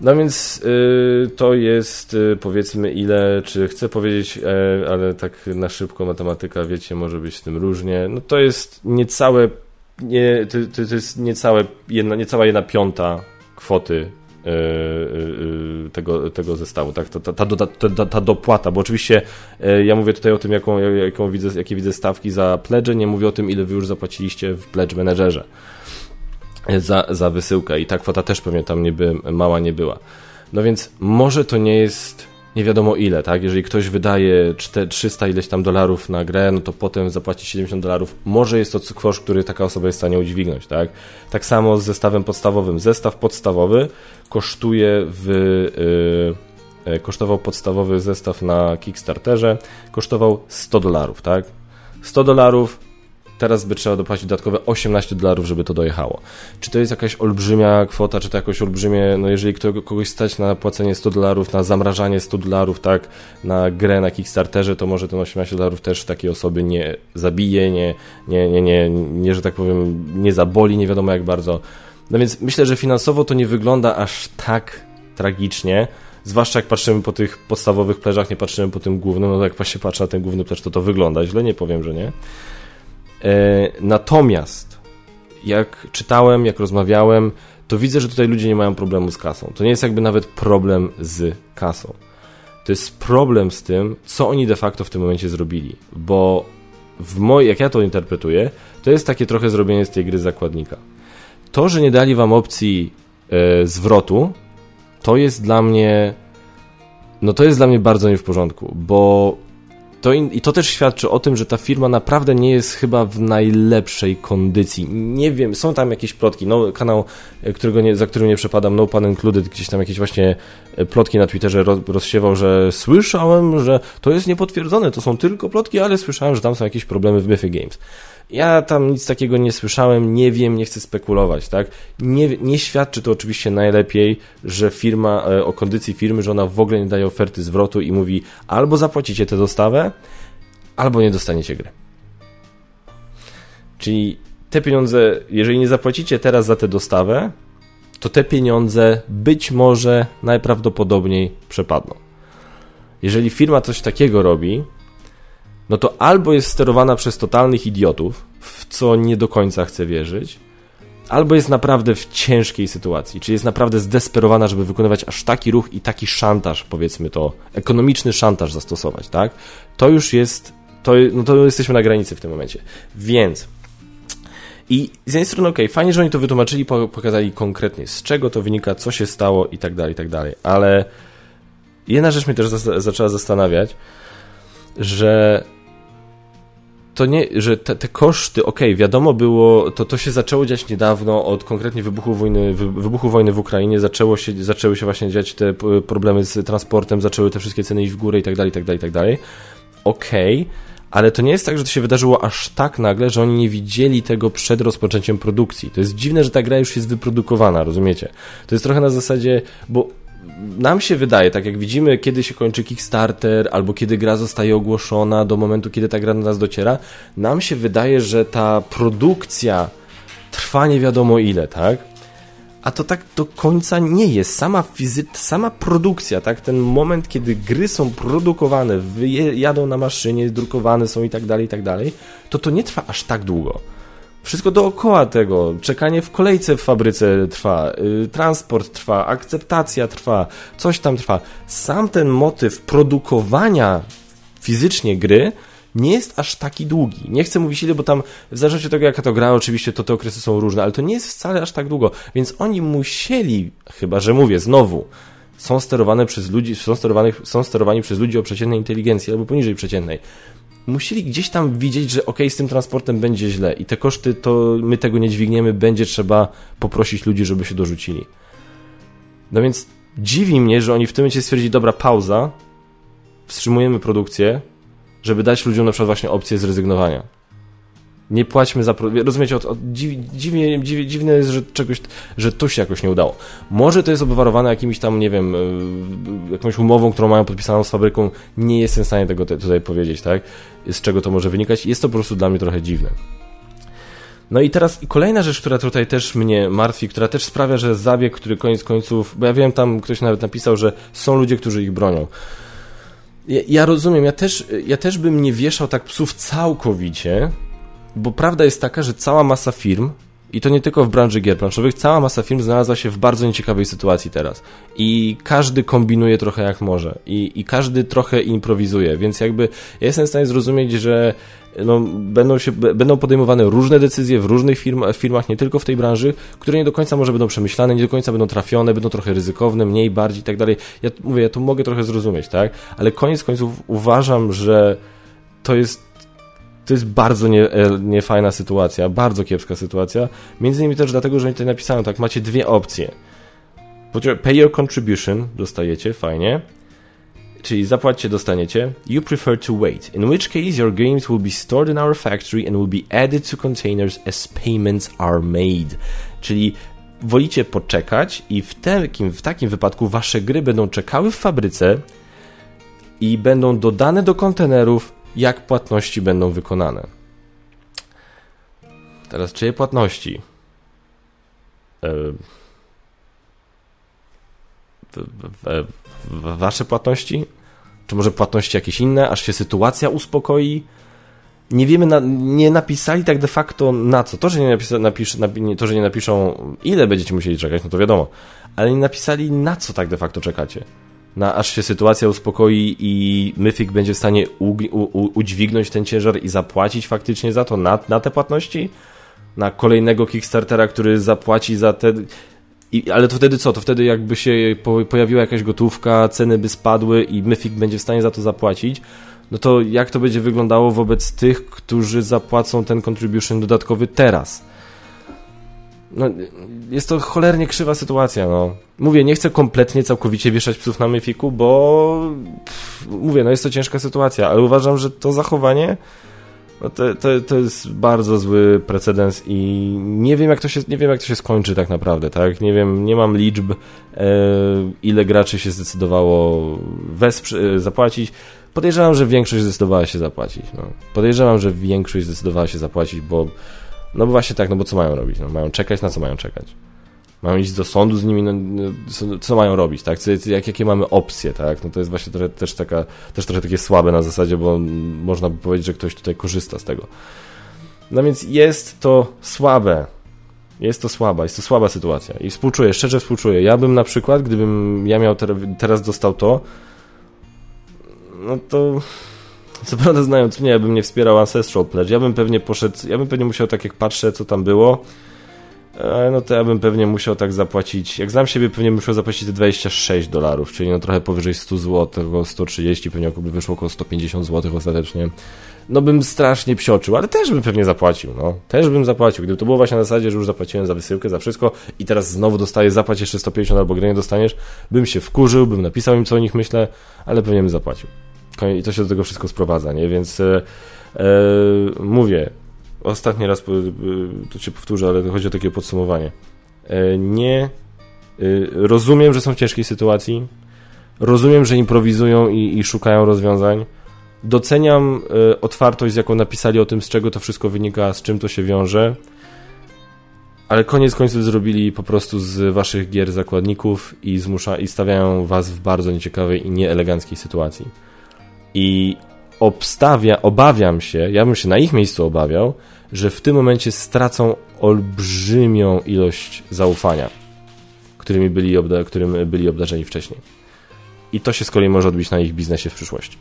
[0.02, 5.70] No więc y, to jest y, powiedzmy ile, czy chcę powiedzieć, y, ale tak na
[5.70, 8.08] szybko matematyka, wiecie, może być z tym różnie.
[8.10, 9.50] No to jest niecałe,
[10.02, 13.22] nie, to, to jest niecałe jedna, niecała jedna piąta
[13.56, 14.12] kwoty
[14.46, 17.10] e, tego, tego zestawu, tak?
[17.10, 19.22] Ta, ta, ta, ta, ta dopłata, bo oczywiście
[19.86, 23.28] ja mówię tutaj o tym, jaką, jaką widzę, jakie widzę stawki za pledge, nie mówię
[23.28, 25.44] o tym, ile wy już zapłaciliście w pledge managerze
[26.78, 30.00] za, za wysyłkę i ta kwota też pewnie tam nie by, mała nie była.
[30.54, 33.44] No więc może to nie jest, nie wiadomo ile, tak?
[33.44, 34.56] Jeżeli ktoś wydaje
[34.90, 38.16] 300 ileś tam dolarów na grę, no to potem zapłaci 70 dolarów.
[38.26, 40.90] Może jest to koszt, który taka osoba jest w stanie udźwignąć, tak?
[41.30, 42.80] Tak samo z zestawem podstawowym.
[42.80, 43.88] Zestaw podstawowy
[44.30, 45.28] kosztuje w...
[46.86, 49.58] Yy, kosztował podstawowy zestaw na Kickstarterze,
[49.92, 51.46] kosztował 100 dolarów, tak?
[52.02, 52.89] 100 dolarów
[53.40, 56.22] teraz by trzeba dopłacić dodatkowe 18 dolarów, żeby to dojechało.
[56.60, 59.54] Czy to jest jakaś olbrzymia kwota, czy to jakoś olbrzymie, no jeżeli
[59.86, 63.08] kogoś stać na płacenie 100 dolarów, na zamrażanie 100 dolarów, tak,
[63.44, 67.96] na grę na Kickstarterze, to może ten 18 dolarów też takiej osoby nie zabije, nie,
[68.28, 71.60] nie, nie, nie, nie, że tak powiem, nie zaboli, nie wiadomo jak bardzo.
[72.12, 74.82] No więc myślę, że finansowo to nie wygląda aż tak
[75.16, 75.88] tragicznie,
[76.24, 79.80] zwłaszcza jak patrzymy po tych podstawowych pleżach, nie patrzymy po tym głównym, no jak się
[79.80, 82.12] patrzy na ten główny pleż, to to wygląda źle, nie powiem, że nie.
[83.24, 84.80] E, natomiast
[85.44, 87.32] jak czytałem, jak rozmawiałem,
[87.68, 89.52] to widzę, że tutaj ludzie nie mają problemu z kasą.
[89.56, 91.94] To nie jest jakby nawet problem z kasą.
[92.66, 95.76] To jest problem z tym, co oni de facto w tym momencie zrobili.
[95.94, 96.46] Bo
[97.00, 98.50] w moj, jak ja to interpretuję,
[98.84, 100.78] to jest takie trochę zrobienie z tej gry zakładnika.
[101.52, 102.94] To, że nie dali wam opcji
[103.30, 104.32] e, zwrotu,
[105.02, 106.14] to jest dla mnie.
[107.22, 109.38] No to jest dla mnie bardzo nie w porządku, bo
[110.02, 113.06] to in, I to też świadczy o tym, że ta firma naprawdę nie jest chyba
[113.06, 114.88] w najlepszej kondycji.
[114.90, 116.48] Nie wiem, są tam jakieś plotki.
[116.48, 117.06] No, kanał,
[117.44, 120.36] e, którego nie, za którym nie przepadam, No Pan Included, gdzieś tam jakieś właśnie
[120.78, 125.50] e, plotki na Twitterze roz, rozsiewał, że słyszałem, że to jest niepotwierdzone, to są tylko
[125.50, 127.80] plotki, ale słyszałem, że tam są jakieś problemy w Mythic Games.
[128.30, 131.68] Ja tam nic takiego nie słyszałem, nie wiem, nie chcę spekulować, tak?
[132.00, 136.60] Nie, nie świadczy to oczywiście najlepiej, że firma, e, o kondycji firmy, że ona w
[136.60, 139.92] ogóle nie daje oferty zwrotu i mówi albo zapłacicie tę dostawę,
[140.76, 141.70] albo nie dostaniecie gry.
[143.78, 144.18] Czyli
[144.50, 147.32] te pieniądze, jeżeli nie zapłacicie teraz za tę dostawę,
[148.00, 151.96] to te pieniądze być może najprawdopodobniej przepadną.
[153.02, 154.64] Jeżeli firma coś takiego robi,
[155.70, 160.40] no to albo jest sterowana przez totalnych idiotów, w co nie do końca chcę wierzyć,
[161.10, 165.74] albo jest naprawdę w ciężkiej sytuacji, czyli jest naprawdę zdesperowana, żeby wykonywać aż taki ruch
[165.74, 169.32] i taki szantaż, powiedzmy to, ekonomiczny szantaż zastosować, tak?
[169.78, 170.54] To już jest,
[170.84, 172.62] to, no to jesteśmy na granicy w tym momencie.
[172.96, 173.48] Więc
[174.70, 178.42] i z jednej strony, ok, fajnie, że oni to wytłumaczyli, pokazali konkretnie, z czego to
[178.42, 180.86] wynika, co się stało i tak dalej, i tak dalej, ale
[181.88, 183.76] jedna rzecz mnie też zaczęła zastanawiać,
[184.78, 185.44] że
[187.00, 190.70] to nie, że te, te koszty, okej, okay, wiadomo było, to, to się zaczęło dziać
[190.70, 195.34] niedawno, od konkretnie wybuchu wojny, wybuchu wojny w Ukrainie, zaczęło się, zaczęły się właśnie dziać
[195.34, 195.54] te
[195.88, 198.64] problemy z transportem, zaczęły te wszystkie ceny iść w górę i tak dalej, i tak
[198.64, 199.18] dalej, i tak dalej.
[199.84, 200.54] Okej, okay,
[200.92, 203.50] ale to nie jest tak, że to się wydarzyło aż tak nagle, że oni nie
[203.50, 205.70] widzieli tego przed rozpoczęciem produkcji.
[205.70, 208.10] To jest dziwne, że ta gra już jest wyprodukowana, rozumiecie?
[208.48, 209.88] To jest trochę na zasadzie, bo
[210.60, 215.26] nam się wydaje, tak jak widzimy, kiedy się kończy Kickstarter, albo kiedy gra zostaje ogłoszona,
[215.26, 216.78] do momentu, kiedy ta gra do nas dociera,
[217.18, 219.70] nam się wydaje, że ta produkcja
[220.32, 221.80] trwa nie wiadomo ile, tak?
[222.62, 224.36] A to tak do końca nie jest.
[224.36, 226.42] Sama fizy sama produkcja, tak?
[226.42, 228.80] Ten moment, kiedy gry są produkowane,
[229.34, 231.94] jadą na maszynie, drukowane są i tak dalej, i tak dalej,
[232.30, 233.60] to to nie trwa aż tak długo.
[234.30, 240.80] Wszystko dookoła tego, czekanie w kolejce w fabryce trwa, yy, transport trwa, akceptacja trwa, coś
[240.80, 241.20] tam trwa.
[241.48, 243.82] Sam ten motyw produkowania
[244.42, 245.32] fizycznie gry
[245.76, 247.02] nie jest aż taki długi.
[247.08, 249.84] Nie chcę mówić ile, bo tam w zależności od tego, jaka to gra, oczywiście to
[249.84, 251.92] te okresy są różne, ale to nie jest wcale aż tak długo.
[252.16, 254.86] Więc oni musieli, chyba że mówię znowu,
[255.38, 256.76] są sterowane przez ludzi, są,
[257.24, 260.00] są sterowani przez ludzi o przeciętnej inteligencji albo poniżej przeciętnej
[260.70, 264.58] musieli gdzieś tam widzieć, że ok, z tym transportem będzie źle i te koszty to
[264.62, 268.06] my tego nie dźwigniemy, będzie trzeba poprosić ludzi, żeby się dorzucili.
[269.32, 272.32] No więc dziwi mnie, że oni w tym momencie stwierdzili, dobra, pauza,
[273.28, 274.42] wstrzymujemy produkcję,
[275.04, 277.19] żeby dać ludziom na przykład właśnie opcję zrezygnowania
[278.12, 278.76] nie płaćmy za...
[279.06, 279.58] Rozumiecie, od, od,
[280.14, 281.82] dziwnie, dziwne jest, że czegoś,
[282.18, 283.16] że to się jakoś nie udało.
[283.52, 285.38] Może to jest obwarowane jakimś tam, nie wiem, e,
[286.32, 288.12] jakąś umową, którą mają podpisaną z fabryką.
[288.38, 290.22] Nie jestem w stanie tego tutaj powiedzieć, tak?
[290.72, 291.66] Z czego to może wynikać.
[291.66, 292.90] Jest to po prostu dla mnie trochę dziwne.
[294.32, 298.14] No i teraz kolejna rzecz, która tutaj też mnie martwi, która też sprawia, że zabieg,
[298.16, 301.72] który koniec końców, bo ja wiem, tam ktoś nawet napisał, że są ludzie, którzy ich
[301.72, 302.08] bronią.
[303.28, 307.32] Ja, ja rozumiem, ja też, ja też bym nie wieszał tak psów całkowicie,
[307.96, 309.90] bo prawda jest taka, że cała masa firm
[310.34, 313.26] i to nie tylko w branży gier planszowych, cała masa firm znalazła się w bardzo
[313.26, 314.44] nieciekawej sytuacji teraz.
[314.76, 317.00] I każdy kombinuje trochę jak może.
[317.06, 319.44] I, i każdy trochę improwizuje, więc jakby
[319.82, 321.14] ja jestem w stanie zrozumieć, że
[321.66, 325.78] no, będą, się, będą podejmowane różne decyzje w różnych firm, firmach, nie tylko w tej
[325.78, 329.14] branży, które nie do końca może będą przemyślane, nie do końca będą trafione, będą trochę
[329.14, 330.58] ryzykowne, mniej, bardziej i tak dalej.
[330.84, 332.52] Ja mówię, ja to mogę trochę zrozumieć, tak?
[332.78, 334.78] Ale koniec końców uważam, że
[335.44, 335.89] to jest
[336.70, 340.10] to jest bardzo nie, e, niefajna sytuacja, bardzo kiepska sytuacja.
[340.42, 342.92] Między innymi też dlatego, że oni tutaj napisano tak, macie dwie opcje.
[344.24, 346.42] Pay your contribution, dostajecie, fajnie.
[347.42, 348.74] Czyli zapłaćcie, dostaniecie.
[348.88, 352.48] You prefer to wait, in which case your games will be stored in our factory
[352.48, 355.76] and will be added to containers as payments are made.
[356.22, 356.54] Czyli
[357.02, 361.78] wolicie poczekać i w takim, w takim wypadku wasze gry będą czekały w fabryce
[363.02, 366.88] i będą dodane do kontenerów jak płatności będą wykonane.
[369.10, 370.22] Teraz, czyje płatności?
[371.84, 372.14] E,
[376.12, 377.26] wasze płatności?
[377.88, 380.64] Czy może płatności jakieś inne, aż się sytuacja uspokoi?
[381.52, 384.18] Nie wiemy, na, nie napisali tak de facto na co.
[384.18, 387.70] To, że nie, napisa, napisz, napi, to, że nie napiszą, ile będziecie musieli czekać, no
[387.70, 388.08] to wiadomo.
[388.56, 390.64] Ale nie napisali, na co tak de facto czekacie
[391.20, 396.24] na aż się sytuacja uspokoi i Mythic będzie w stanie u, u, udźwignąć ten ciężar
[396.24, 398.70] i zapłacić faktycznie za to, na, na te płatności?
[399.38, 401.94] Na kolejnego Kickstartera, który zapłaci za te...
[402.72, 403.54] I, ale to wtedy co?
[403.54, 407.82] To wtedy jakby się po, pojawiła jakaś gotówka, ceny by spadły i Mythic będzie w
[407.82, 408.82] stanie za to zapłacić,
[409.32, 414.44] no to jak to będzie wyglądało wobec tych, którzy zapłacą ten contribution dodatkowy teraz?
[415.92, 416.10] No,
[416.70, 418.56] jest to cholernie krzywa sytuacja, no.
[418.80, 422.12] Mówię, nie chcę kompletnie, całkowicie wieszać psów na myfiku, bo
[422.46, 425.78] pff, mówię, no jest to ciężka sytuacja, ale uważam, że to zachowanie
[426.62, 429.36] no to, to, to jest bardzo zły precedens i
[429.80, 432.42] nie wiem, jak to się, nie wiem, jak to się skończy tak naprawdę, tak?
[432.42, 434.06] Nie wiem, nie mam liczb, e,
[434.84, 436.60] ile graczy się zdecydowało
[437.56, 438.12] e, zapłacić.
[438.54, 440.64] Podejrzewam, że większość zdecydowała się zapłacić, no.
[440.94, 443.28] Podejrzewam, że większość zdecydowała się zapłacić, bo
[443.94, 445.20] no bo właśnie tak, no bo co mają robić?
[445.20, 446.46] No, mają czekać, na co mają czekać?
[447.22, 450.00] Mają iść do sądu z nimi, no, no co, co, mają robić, tak?
[450.00, 451.64] Co, jak, jakie mamy opcje, tak?
[451.64, 454.60] No to jest właśnie trochę, też, taka, też trochę takie słabe na zasadzie, bo
[455.04, 456.88] można by powiedzieć, że ktoś tutaj korzysta z tego.
[457.92, 459.86] No więc jest to słabe.
[460.60, 462.16] Jest to słaba, jest to słaba sytuacja.
[462.20, 463.42] I współczuję, szczerze współczuję.
[463.42, 465.16] Ja bym na przykład, gdybym ja miał
[465.60, 466.42] teraz dostał to,
[468.20, 468.82] no to
[469.66, 471.90] co prawda znając mnie, ja bym nie wspierał Ancestral Pledge.
[471.90, 474.84] Ja bym pewnie poszedł, ja bym pewnie musiał, tak jak patrzę, co tam było,
[476.12, 479.34] no to ja bym pewnie musiał tak zapłacić, jak znam siebie, pewnie musiał zapłacić te
[479.34, 484.26] 26 dolarów, czyli no trochę powyżej 100 zł, około 130, pewnie by wyszło około 150
[484.26, 485.10] zł ostatecznie.
[485.70, 488.36] No bym strasznie psioczył, ale też bym pewnie zapłacił, no.
[488.48, 489.24] Też bym zapłacił.
[489.24, 492.12] Gdyby to było właśnie na zasadzie, że już zapłaciłem za wysyłkę, za wszystko i teraz
[492.12, 494.36] znowu dostaję zapłać jeszcze 150 albo gry nie dostaniesz,
[494.72, 496.68] bym się wkurzył, bym napisał im, co o nich myślę,
[497.06, 497.88] ale pewnie bym zapłacił.
[498.48, 499.88] I to się do tego wszystko sprowadza, nie?
[499.88, 500.42] Więc e,
[500.96, 501.04] e,
[501.80, 502.30] mówię,
[502.84, 503.44] ostatni raz
[504.34, 506.12] to się powtórzę, ale chodzi o takie podsumowanie.
[506.68, 507.50] E, nie e,
[508.54, 510.28] rozumiem, że są w ciężkiej sytuacji.
[511.00, 513.66] Rozumiem, że improwizują i, i szukają rozwiązań.
[514.24, 518.20] Doceniam e, otwartość, z jaką napisali o tym, z czego to wszystko wynika, z czym
[518.20, 518.96] to się wiąże.
[520.50, 525.52] Ale koniec końców zrobili po prostu z waszych gier zakładników i, zmusza, i stawiają was
[525.52, 527.66] w bardzo nieciekawej i nieeleganckiej sytuacji.
[528.54, 528.98] I
[529.40, 532.54] obstawia, obawiam się, ja bym się na ich miejscu obawiał,
[532.94, 537.10] że w tym momencie stracą olbrzymią ilość zaufania,
[537.98, 540.20] którymi byli, obda którym byli obdarzeni wcześniej.
[541.14, 543.18] I to się z kolei może odbić na ich biznesie w przyszłości.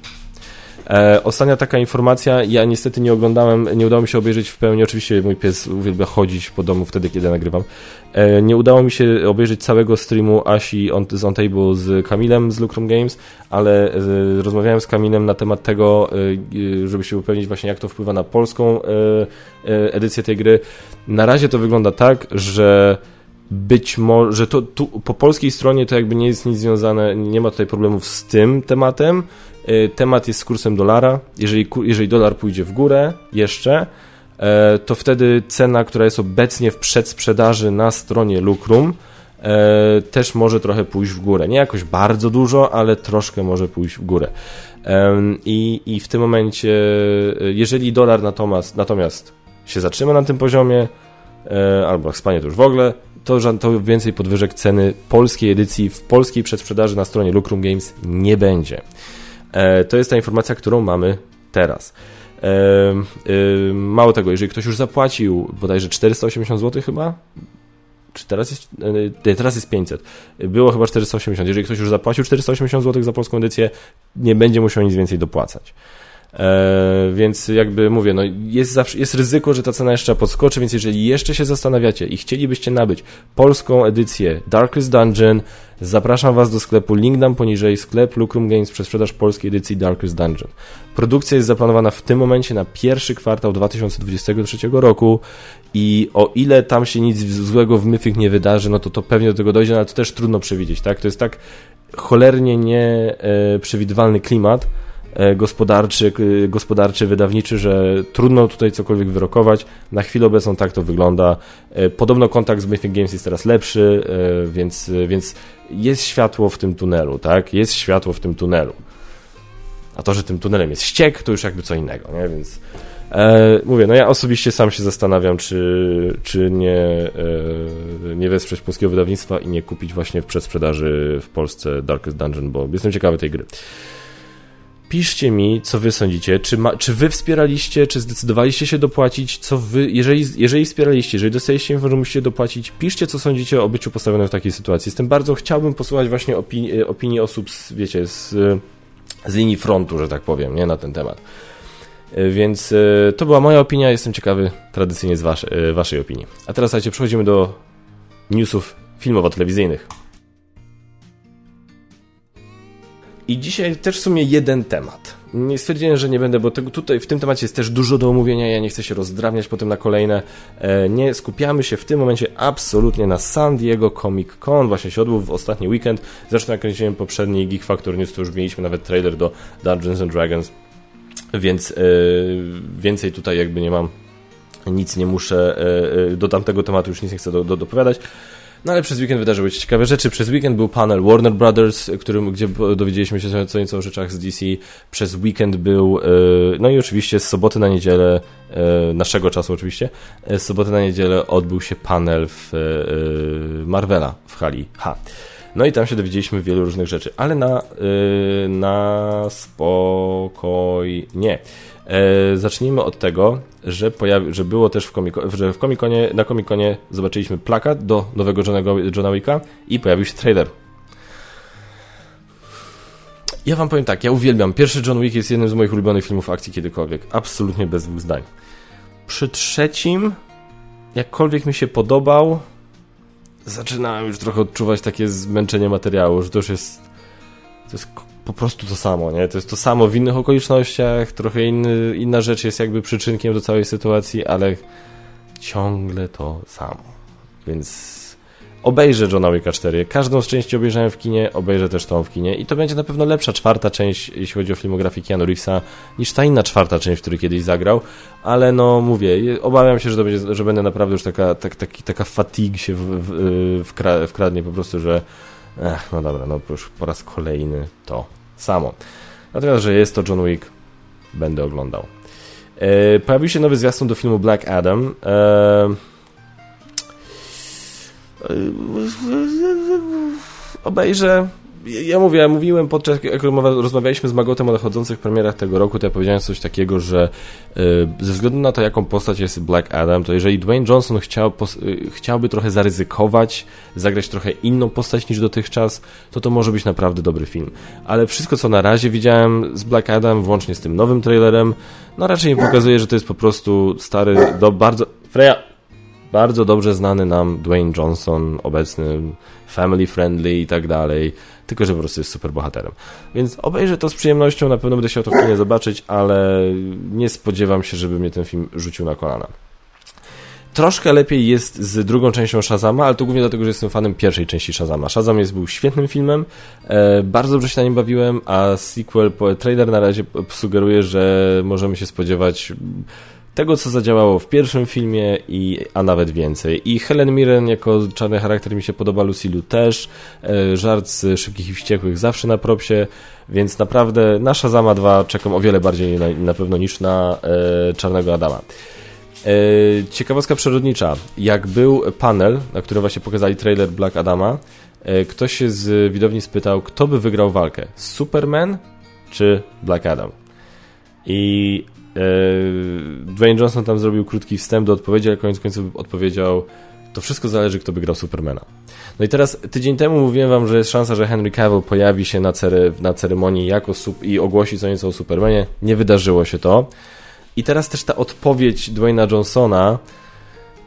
[0.88, 4.82] E, ostatnia taka informacja, ja niestety nie oglądałem, nie udało mi się obejrzeć w pełni,
[4.82, 7.62] oczywiście mój pies uwielbia chodzić po domu wtedy, kiedy nagrywam.
[8.12, 12.52] E, nie udało mi się obejrzeć całego streamu Asi on, z On Table z Kamilem
[12.52, 13.18] z Lucrum Games,
[13.50, 13.98] ale e,
[14.42, 16.10] rozmawiałem z Kamilem na temat tego,
[16.82, 18.86] e, żeby się upewnić właśnie jak to wpływa na polską e,
[19.64, 20.60] e, edycję tej gry.
[21.08, 22.98] Na razie to wygląda tak, że
[23.50, 27.40] być może, że to tu, po polskiej stronie to jakby nie jest nic związane, nie
[27.40, 29.22] ma tutaj problemów z tym tematem,
[29.68, 31.20] Y, temat jest z kursem dolara.
[31.38, 33.86] Jeżeli, jeżeli dolar pójdzie w górę jeszcze,
[34.38, 38.94] e, to wtedy cena, która jest obecnie w przedsprzedaży na stronie Lucrum,
[39.42, 41.48] e, też może trochę pójść w górę.
[41.48, 44.28] Nie jakoś bardzo dużo, ale troszkę może pójść w górę.
[45.44, 46.72] I, i w tym momencie,
[47.40, 49.32] e, jeżeli dolar natomiast, natomiast
[49.66, 50.88] się zatrzyma na tym poziomie,
[51.88, 56.42] albo Hiszpania to już w ogóle, to, to więcej podwyżek ceny polskiej edycji w polskiej
[56.42, 58.80] przedsprzedaży na stronie Lucrum Games nie będzie.
[59.52, 61.18] E, to jest ta informacja, którą mamy
[61.52, 61.92] teraz.
[63.74, 67.14] mało tego, jeżeli ktoś już zapłacił bodajże 480 zł chyba,
[68.12, 68.68] czy teraz jest,
[69.26, 70.02] nie, teraz jest 500,
[70.38, 73.70] było chyba 480, jeżeli ktoś już zapłacił 480 zł za polską edycję,
[74.16, 75.74] nie będzie musiał nic więcej dopłacać.
[76.34, 80.72] E, więc jakby mówię, no jest, zawsze, jest ryzyko, że ta cena jeszcze podskoczy, więc
[80.72, 85.42] jeżeli jeszcze się zastanawiacie i chcielibyście nabyć polską edycję Darkest Dungeon,
[85.80, 90.14] zapraszam Was do sklepu, link dam poniżej, sklep Lucrum Games przez sprzedaż polskiej edycji Darkest
[90.14, 90.50] Dungeon.
[90.96, 95.20] Produkcja jest zaplanowana w tym momencie na pierwszy kwartał 2023 roku
[95.74, 99.28] i o ile tam się nic złego w Mythic nie wydarzy, no to to pewnie
[99.28, 101.00] do tego dojdzie, no ale to też trudno przewidzieć, tak?
[101.00, 101.38] To jest tak
[101.96, 104.87] cholernie nieprzewidywalny klimat, E,
[105.36, 106.12] gospodarczy,
[106.48, 109.66] gospodarczy, wydawniczy, że trudno tutaj cokolwiek wyrokować.
[109.92, 111.36] Na chwilę obecną tak to wygląda.
[111.72, 114.04] E, podobno kontakt z Mythic Games jest teraz lepszy,
[114.44, 115.34] e, więc, więc
[115.70, 117.54] jest światło w tym tunelu, tak?
[117.54, 118.72] Jest światło w tym tunelu.
[119.96, 122.28] A to, że tym tunelem jest ściek, to już jakby co innego, nie?
[122.28, 122.60] Więc
[123.12, 126.80] e, mówię, no ja osobiście sam się zastanawiam, czy, czy nie,
[128.10, 132.50] e, nie wesprzeć polskiego wydawnictwa i nie kupić właśnie w przedsprzedaży w Polsce Darkest Dungeon,
[132.50, 133.44] bo jestem ciekawy tej gry.
[134.88, 136.38] Piszcie mi, co wy sądzicie.
[136.38, 139.38] Czy, ma, czy wy wspieraliście, czy zdecydowaliście się dopłacić?
[139.38, 143.68] Co wy, jeżeli, jeżeli wspieraliście, jeżeli dostaliście info, że musicie dopłacić, piszcie, co sądzicie o
[143.68, 144.90] byciu postawionym w takiej sytuacji.
[144.90, 148.30] Jestem bardzo, chciałbym posłuchać właśnie opinii, opinii osób, z, wiecie, z,
[149.26, 151.20] z linii frontu, że tak powiem, nie na ten temat.
[152.12, 156.26] E, więc e, to była moja opinia, jestem ciekawy tradycyjnie z wasze, e, waszej opinii.
[156.46, 157.54] A teraz, słuchajcie, przechodzimy do
[158.30, 159.86] newsów filmowo-telewizyjnych.
[163.28, 165.14] I dzisiaj też w sumie jeden temat.
[165.34, 168.08] Nie stwierdziłem, że nie będę, bo tego tutaj w tym temacie jest też dużo do
[168.08, 170.22] omówienia, ja nie chcę się rozdrabniać potem na kolejne.
[170.58, 175.02] E, nie skupiamy się w tym momencie absolutnie na San Diego Comic Con, właśnie się
[175.02, 176.02] odbył w ostatni weekend.
[176.30, 179.32] Zresztą jak kręciłem poprzedni Geek Factor News, to już mieliśmy nawet trailer do
[179.64, 180.52] Dungeons and Dragons,
[181.34, 181.74] więc e,
[182.78, 183.88] więcej tutaj jakby nie mam,
[184.66, 185.58] nic nie muszę,
[186.12, 188.00] e, do tamtego tematu już nic nie chcę do, do, dopowiadać.
[188.64, 190.10] No ale przez weekend wydarzyły się ciekawe rzeczy.
[190.10, 194.18] Przez weekend był panel Warner Brothers, którym, gdzie dowiedzieliśmy się co nieco o rzeczach z
[194.18, 194.46] DC.
[194.90, 196.02] Przez weekend był, e,
[196.60, 199.88] no i oczywiście z soboty na niedzielę, e, naszego czasu oczywiście,
[200.24, 202.52] e, z soboty na niedzielę odbył się panel w
[203.66, 204.96] Marvela w hali H.
[205.56, 207.62] No i tam się dowiedzieliśmy wielu różnych rzeczy, ale na,
[208.48, 210.98] na spokojnie.
[212.34, 216.76] Zacznijmy od tego, że, pojawi, że było też w komiko, że w komikonie, na komikonie
[216.90, 220.48] zobaczyliśmy plakat do nowego Johnego, Johna Wicka i pojawił się trailer.
[223.46, 224.52] Ja wam powiem tak, ja uwielbiam.
[224.52, 227.06] Pierwszy John Wick jest jednym z moich ulubionych filmów akcji kiedykolwiek.
[227.12, 228.22] Absolutnie bez dwóch zdań.
[229.06, 230.12] Przy trzecim,
[230.94, 232.40] jakkolwiek mi się podobał,
[233.46, 236.82] zaczynałem już trochę odczuwać takie zmęczenie materiału, że to już jest
[237.66, 237.88] to jest
[238.28, 239.28] po prostu to samo, nie?
[239.28, 243.40] To jest to samo w innych okolicznościach, trochę inny, inna rzecz jest jakby przyczynkiem do
[243.40, 244.56] całej sytuacji, ale
[245.40, 246.82] ciągle to samo.
[247.46, 247.98] Więc
[248.62, 249.84] obejrzę Johna Wicka 4.
[249.84, 252.84] Każdą z części obejrzałem w kinie, obejrzę też tą w kinie i to będzie na
[252.84, 255.60] pewno lepsza czwarta część, jeśli chodzi o filmografię Keanu Reevesa,
[255.98, 257.80] niż ta inna czwarta część, w której kiedyś zagrał,
[258.22, 261.82] ale no mówię, obawiam się, że, to będzie, że będę naprawdę już taka, tak, taki,
[261.82, 263.02] taka fatigue się w,
[263.64, 265.02] w, wkradnie po prostu, że
[265.62, 268.74] Ech, no dobra, no już po raz kolejny to samo.
[269.34, 270.50] Natomiast, że jest to John Wick,
[271.14, 271.86] będę oglądał.
[272.56, 274.94] E, pojawił się nowy zwiastun do filmu Black Adam.
[275.06, 275.74] E,
[280.64, 281.28] obejrzę
[281.66, 285.86] ja mówię, ja mówiłem podczas, jak rozmawialiśmy z Magotem o nadchodzących premierach tego roku, to
[285.86, 287.08] ja powiedziałem coś takiego, że
[287.56, 291.32] yy, ze względu na to, jaką postać jest Black Adam, to jeżeli Dwayne Johnson chciał,
[291.62, 297.02] yy, chciałby trochę zaryzykować, zagrać trochę inną postać niż dotychczas, to to może być naprawdę
[297.02, 297.50] dobry film.
[297.86, 301.54] Ale wszystko, co na razie widziałem z Black Adam, włącznie z tym nowym trailerem,
[301.98, 304.86] no raczej mi pokazuje, że to jest po prostu stary, do bardzo...
[305.10, 305.47] Freya!
[306.12, 309.00] Bardzo dobrze znany nam Dwayne Johnson, obecny
[309.46, 311.12] family friendly i tak dalej
[311.48, 312.72] tylko że po prostu jest super bohaterem.
[313.14, 316.42] Więc obejrzę to z przyjemnością, na pewno będę chciał to w kinie zobaczyć, ale
[316.92, 319.26] nie spodziewam się, żeby mnie ten film rzucił na kolana.
[320.54, 324.26] Troszkę lepiej jest z drugą częścią Shazama, ale to głównie dlatego, że jestem fanem pierwszej
[324.26, 324.88] części Shazama.
[324.88, 326.24] Shazam jest, był świetnym filmem,
[326.64, 331.76] e, bardzo dobrze się na nim bawiłem, a sequel, trailer na razie sugeruje, że możemy
[331.76, 332.52] się spodziewać
[333.38, 336.70] tego, co zadziałało w pierwszym filmie, i, a nawet więcej.
[336.70, 339.88] I Helen Mirren jako czarny charakter mi się podoba, Lucy Liu też.
[340.24, 342.86] E, żart z Szybkich i Wściekłych zawsze na propsie,
[343.28, 347.74] więc naprawdę nasza Zama 2 czekam o wiele bardziej na, na pewno niż na e,
[347.74, 348.40] Czarnego Adama.
[349.26, 349.30] E,
[349.90, 350.96] ciekawostka przyrodnicza.
[351.18, 354.38] Jak był panel, na którym właśnie pokazali trailer Black Adama,
[354.82, 357.66] e, ktoś się z widowni spytał, kto by wygrał walkę?
[357.76, 358.58] Superman
[359.10, 360.10] czy Black Adam?
[361.06, 361.64] I
[363.06, 366.44] Dwayne Johnson tam zrobił krótki wstęp do odpowiedzi, ale koniec końców odpowiedział
[366.92, 368.44] to wszystko zależy, kto by grał Supermana.
[368.98, 372.20] No i teraz tydzień temu mówiłem wam, że jest szansa, że Henry Cavill pojawi się
[372.20, 375.46] na, cery, na ceremonii jako i ogłosi co nieco o Supermanie.
[375.62, 376.68] Nie wydarzyło się to.
[377.36, 379.78] I teraz też ta odpowiedź Dwayna Johnsona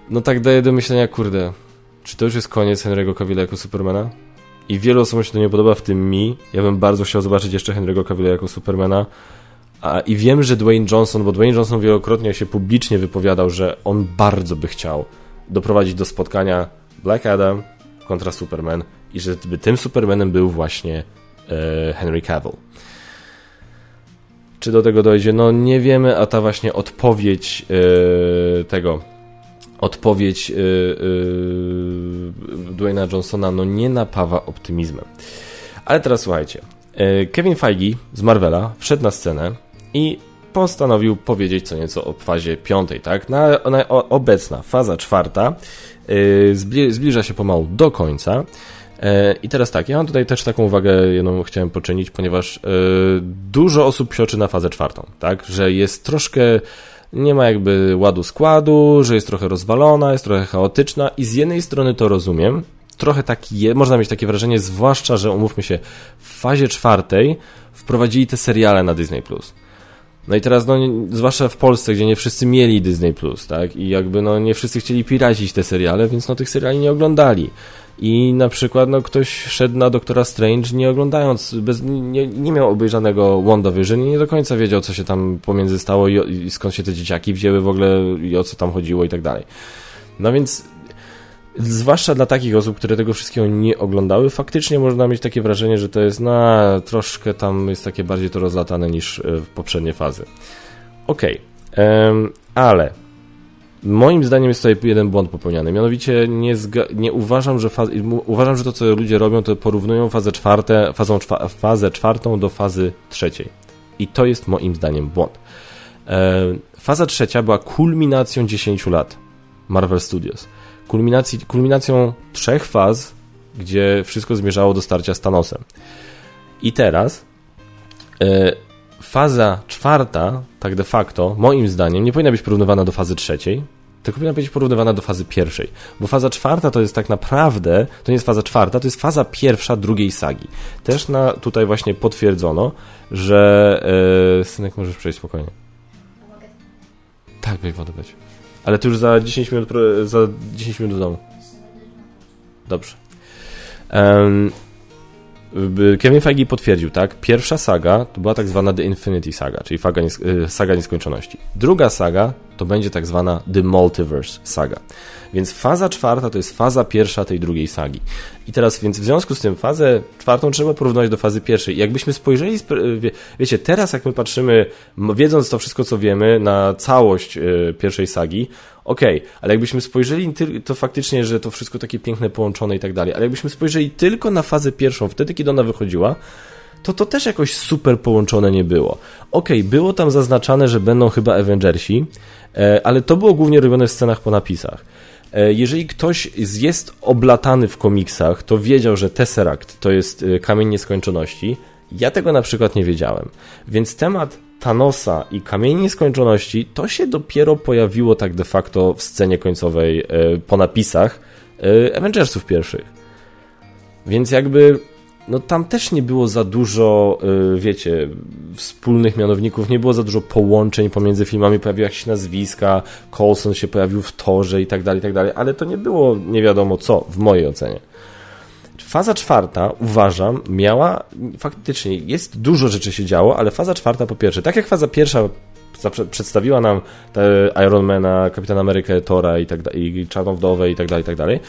[0.09, 1.53] no tak daje do myślenia, kurde,
[2.03, 4.09] czy to już jest koniec Henry'ego Cavilla jako Supermana?
[4.69, 6.37] I wielu osobom się to nie podoba, w tym mi.
[6.53, 9.05] Ja bym bardzo chciał zobaczyć jeszcze Henry'ego Cavilla jako Supermana.
[10.05, 14.55] I wiem, że Dwayne Johnson, bo Dwayne Johnson wielokrotnie się publicznie wypowiadał, że on bardzo
[14.55, 15.05] by chciał
[15.49, 16.67] doprowadzić do spotkania
[17.03, 17.63] Black Adam
[18.07, 21.03] kontra Superman i że by tym Supermanem był właśnie
[21.49, 22.53] e, Henry Cavill.
[24.59, 25.33] Czy do tego dojdzie?
[25.33, 29.01] No nie wiemy, a ta właśnie odpowiedź e, tego
[29.81, 35.05] odpowiedź yy, yy, Dwayna Johnsona no nie napawa optymizmem.
[35.85, 36.61] Ale teraz słuchajcie.
[37.31, 39.51] Kevin Feige z Marvela wszedł na scenę
[39.93, 40.19] i
[40.53, 43.29] postanowił powiedzieć co nieco o fazie piątej, tak?
[43.29, 45.53] Na, na obecna faza czwarta
[46.07, 48.43] yy, zbli zbliża się pomału do końca.
[49.01, 49.07] Yy,
[49.43, 53.85] I teraz tak, ja mam tutaj też taką uwagę jedną chciałem poczynić, ponieważ yy, dużo
[53.85, 55.45] osób psioczy na fazę czwartą, tak?
[55.45, 56.41] Że jest troszkę
[57.13, 61.61] nie ma jakby ładu składu, że jest trochę rozwalona, jest trochę chaotyczna i z jednej
[61.61, 62.63] strony to rozumiem,
[62.97, 65.79] trochę tak je, można mieć takie wrażenie, zwłaszcza, że umówmy się,
[66.19, 67.37] w fazie czwartej
[67.73, 69.23] wprowadzili te seriale na Disney+.
[70.27, 70.75] No i teraz, no,
[71.09, 73.13] zwłaszcza w Polsce, gdzie nie wszyscy mieli Disney+,
[73.47, 73.75] tak?
[73.75, 77.49] I jakby, no, nie wszyscy chcieli piracić te seriale, więc, no, tych seriali nie oglądali
[78.01, 82.69] i na przykład no, ktoś szedł na Doktora Strange nie oglądając, bez, nie, nie miał
[82.69, 86.75] obejrzanego WandaVision i nie do końca wiedział, co się tam pomiędzy stało i, i skąd
[86.75, 89.43] się te dzieciaki wzięły w ogóle i o co tam chodziło i tak dalej.
[90.19, 90.65] No więc
[91.57, 95.89] zwłaszcza dla takich osób, które tego wszystkiego nie oglądały, faktycznie można mieć takie wrażenie, że
[95.89, 100.25] to jest na troszkę tam jest takie bardziej to rozlatane niż e, w poprzednie fazy.
[101.07, 102.31] Okej, okay.
[102.55, 102.93] ale
[103.83, 105.71] Moim zdaniem jest tutaj jeden błąd popełniany.
[105.71, 106.55] Mianowicie nie,
[106.93, 107.89] nie uważam, że faz
[108.25, 112.91] uważam, że to, co ludzie robią, to porównują fazę, czwarte, fazą fazę czwartą do fazy
[113.09, 113.49] trzeciej.
[113.99, 115.39] I to jest moim zdaniem błąd.
[116.07, 116.41] E,
[116.79, 119.17] faza trzecia była kulminacją 10 lat
[119.67, 120.47] Marvel Studios.
[120.87, 123.13] Kulminacji, kulminacją trzech faz,
[123.59, 125.63] gdzie wszystko zmierzało do starcia z Thanosem.
[126.61, 127.25] I teraz
[128.21, 128.55] e,
[129.01, 133.63] faza czwarta, tak de facto, moim zdaniem, nie powinna być porównywana do fazy trzeciej,
[134.03, 135.69] tylko powinna być porównywana do fazy pierwszej.
[135.99, 139.25] Bo faza czwarta to jest tak naprawdę, to nie jest faza czwarta, to jest faza
[139.25, 140.47] pierwsza drugiej sagi.
[140.83, 142.71] Też na, tutaj właśnie potwierdzono,
[143.11, 143.83] że...
[144.37, 145.49] Yy, synek, możesz przejść spokojnie.
[147.41, 148.15] Tak, weź wodę być.
[148.65, 149.69] Ale to już za 10 minut,
[150.03, 150.19] za
[150.53, 151.17] 10 minut do domu.
[152.67, 152.95] Dobrze.
[153.93, 154.51] Um,
[155.99, 157.15] Kevin Feige potwierdził, tak?
[157.21, 159.79] Pierwsza saga to była tak zwana The Infinity Saga, czyli
[160.45, 161.37] y, saga nieskończoności.
[161.55, 164.79] Druga saga to będzie tak zwana The Multiverse Saga.
[165.33, 167.99] Więc faza czwarta to jest faza pierwsza tej drugiej sagi.
[168.47, 171.77] I teraz, więc w związku z tym fazę czwartą trzeba porównać do fazy pierwszej.
[171.77, 172.57] Jakbyśmy spojrzeli,
[172.99, 174.65] wie, wiecie, teraz jak my patrzymy,
[174.97, 178.47] wiedząc to wszystko, co wiemy, na całość y, pierwszej sagi,
[178.85, 180.33] okej, okay, ale jakbyśmy spojrzeli,
[180.65, 184.31] to faktycznie, że to wszystko takie piękne, połączone i tak dalej, ale jakbyśmy spojrzeli tylko
[184.31, 186.15] na fazę pierwszą, wtedy, kiedy ona wychodziła,
[186.83, 188.97] to to też jakoś super połączone nie było.
[189.31, 192.05] Okej, okay, było tam zaznaczane, że będą chyba Avengersi,
[192.55, 194.85] e, ale to było głównie robione w scenach po napisach.
[195.33, 200.67] E, jeżeli ktoś jest oblatany w komiksach, to wiedział, że Tesseract to jest e, kamień
[200.67, 201.57] nieskończoności.
[201.91, 203.29] Ja tego na przykład nie wiedziałem.
[203.67, 209.37] Więc temat Thanosa i Kamieni Nieskończoności to się dopiero pojawiło tak de facto w scenie
[209.37, 210.05] końcowej e,
[210.47, 211.19] po napisach
[211.95, 212.85] Avengersów pierwszych.
[214.05, 214.79] Więc jakby
[215.27, 217.17] no tam też nie było za dużo,
[217.55, 218.09] y, wiecie,
[218.55, 224.01] wspólnych mianowników, nie było za dużo połączeń pomiędzy filmami, pojawiły się nazwiska, Coulson się pojawił
[224.01, 227.05] w torze i tak dalej, i tak dalej, ale to nie było nie wiadomo co,
[227.09, 227.79] w mojej ocenie.
[228.87, 231.03] Faza czwarta, uważam, miała,
[231.37, 235.29] faktycznie, jest dużo rzeczy się działo, ale faza czwarta po pierwsze, tak jak faza pierwsza
[236.11, 236.81] przedstawiła nam
[237.67, 241.39] Ironmana, Kapitan Amerykę, Tora i tak i Czarną Wdowę i tak dalej, i tak dalej,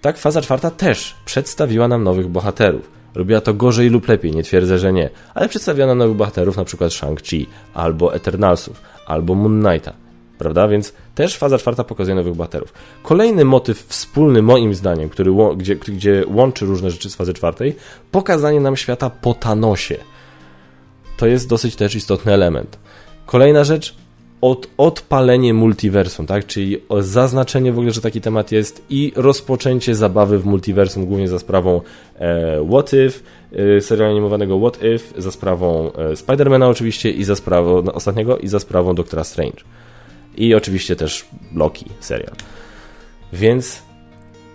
[0.00, 2.90] tak faza czwarta też przedstawiła nam nowych bohaterów.
[3.14, 6.90] Robiła to gorzej lub lepiej, nie twierdzę, że nie, ale przedstawiano nowych bohaterów, na przykład
[6.90, 9.92] Shang-Chi, albo Eternalsów, albo Moon Knighta,
[10.38, 10.68] prawda?
[10.68, 12.72] Więc też faza czwarta pokazuje nowych bohaterów.
[13.02, 17.76] Kolejny motyw wspólny, moim zdaniem, który, gdzie, gdzie łączy różne rzeczy z fazy czwartej,
[18.10, 19.96] pokazanie nam świata po Thanosie.
[21.16, 22.78] To jest dosyć też istotny element.
[23.26, 23.94] Kolejna rzecz,
[24.40, 26.46] od, odpalenie multiversum, tak?
[26.46, 31.38] Czyli zaznaczenie w ogóle, że taki temat jest i rozpoczęcie zabawy w multiversum, głównie za
[31.38, 31.80] sprawą
[32.18, 33.20] e, What If,
[33.52, 38.38] e, serialu animowanego What If, za sprawą e, Spidermana oczywiście i za sprawą no, ostatniego
[38.38, 39.62] i za sprawą Doktora Strange.
[40.38, 41.24] I oczywiście też
[41.54, 42.34] Loki serial.
[43.32, 43.82] Więc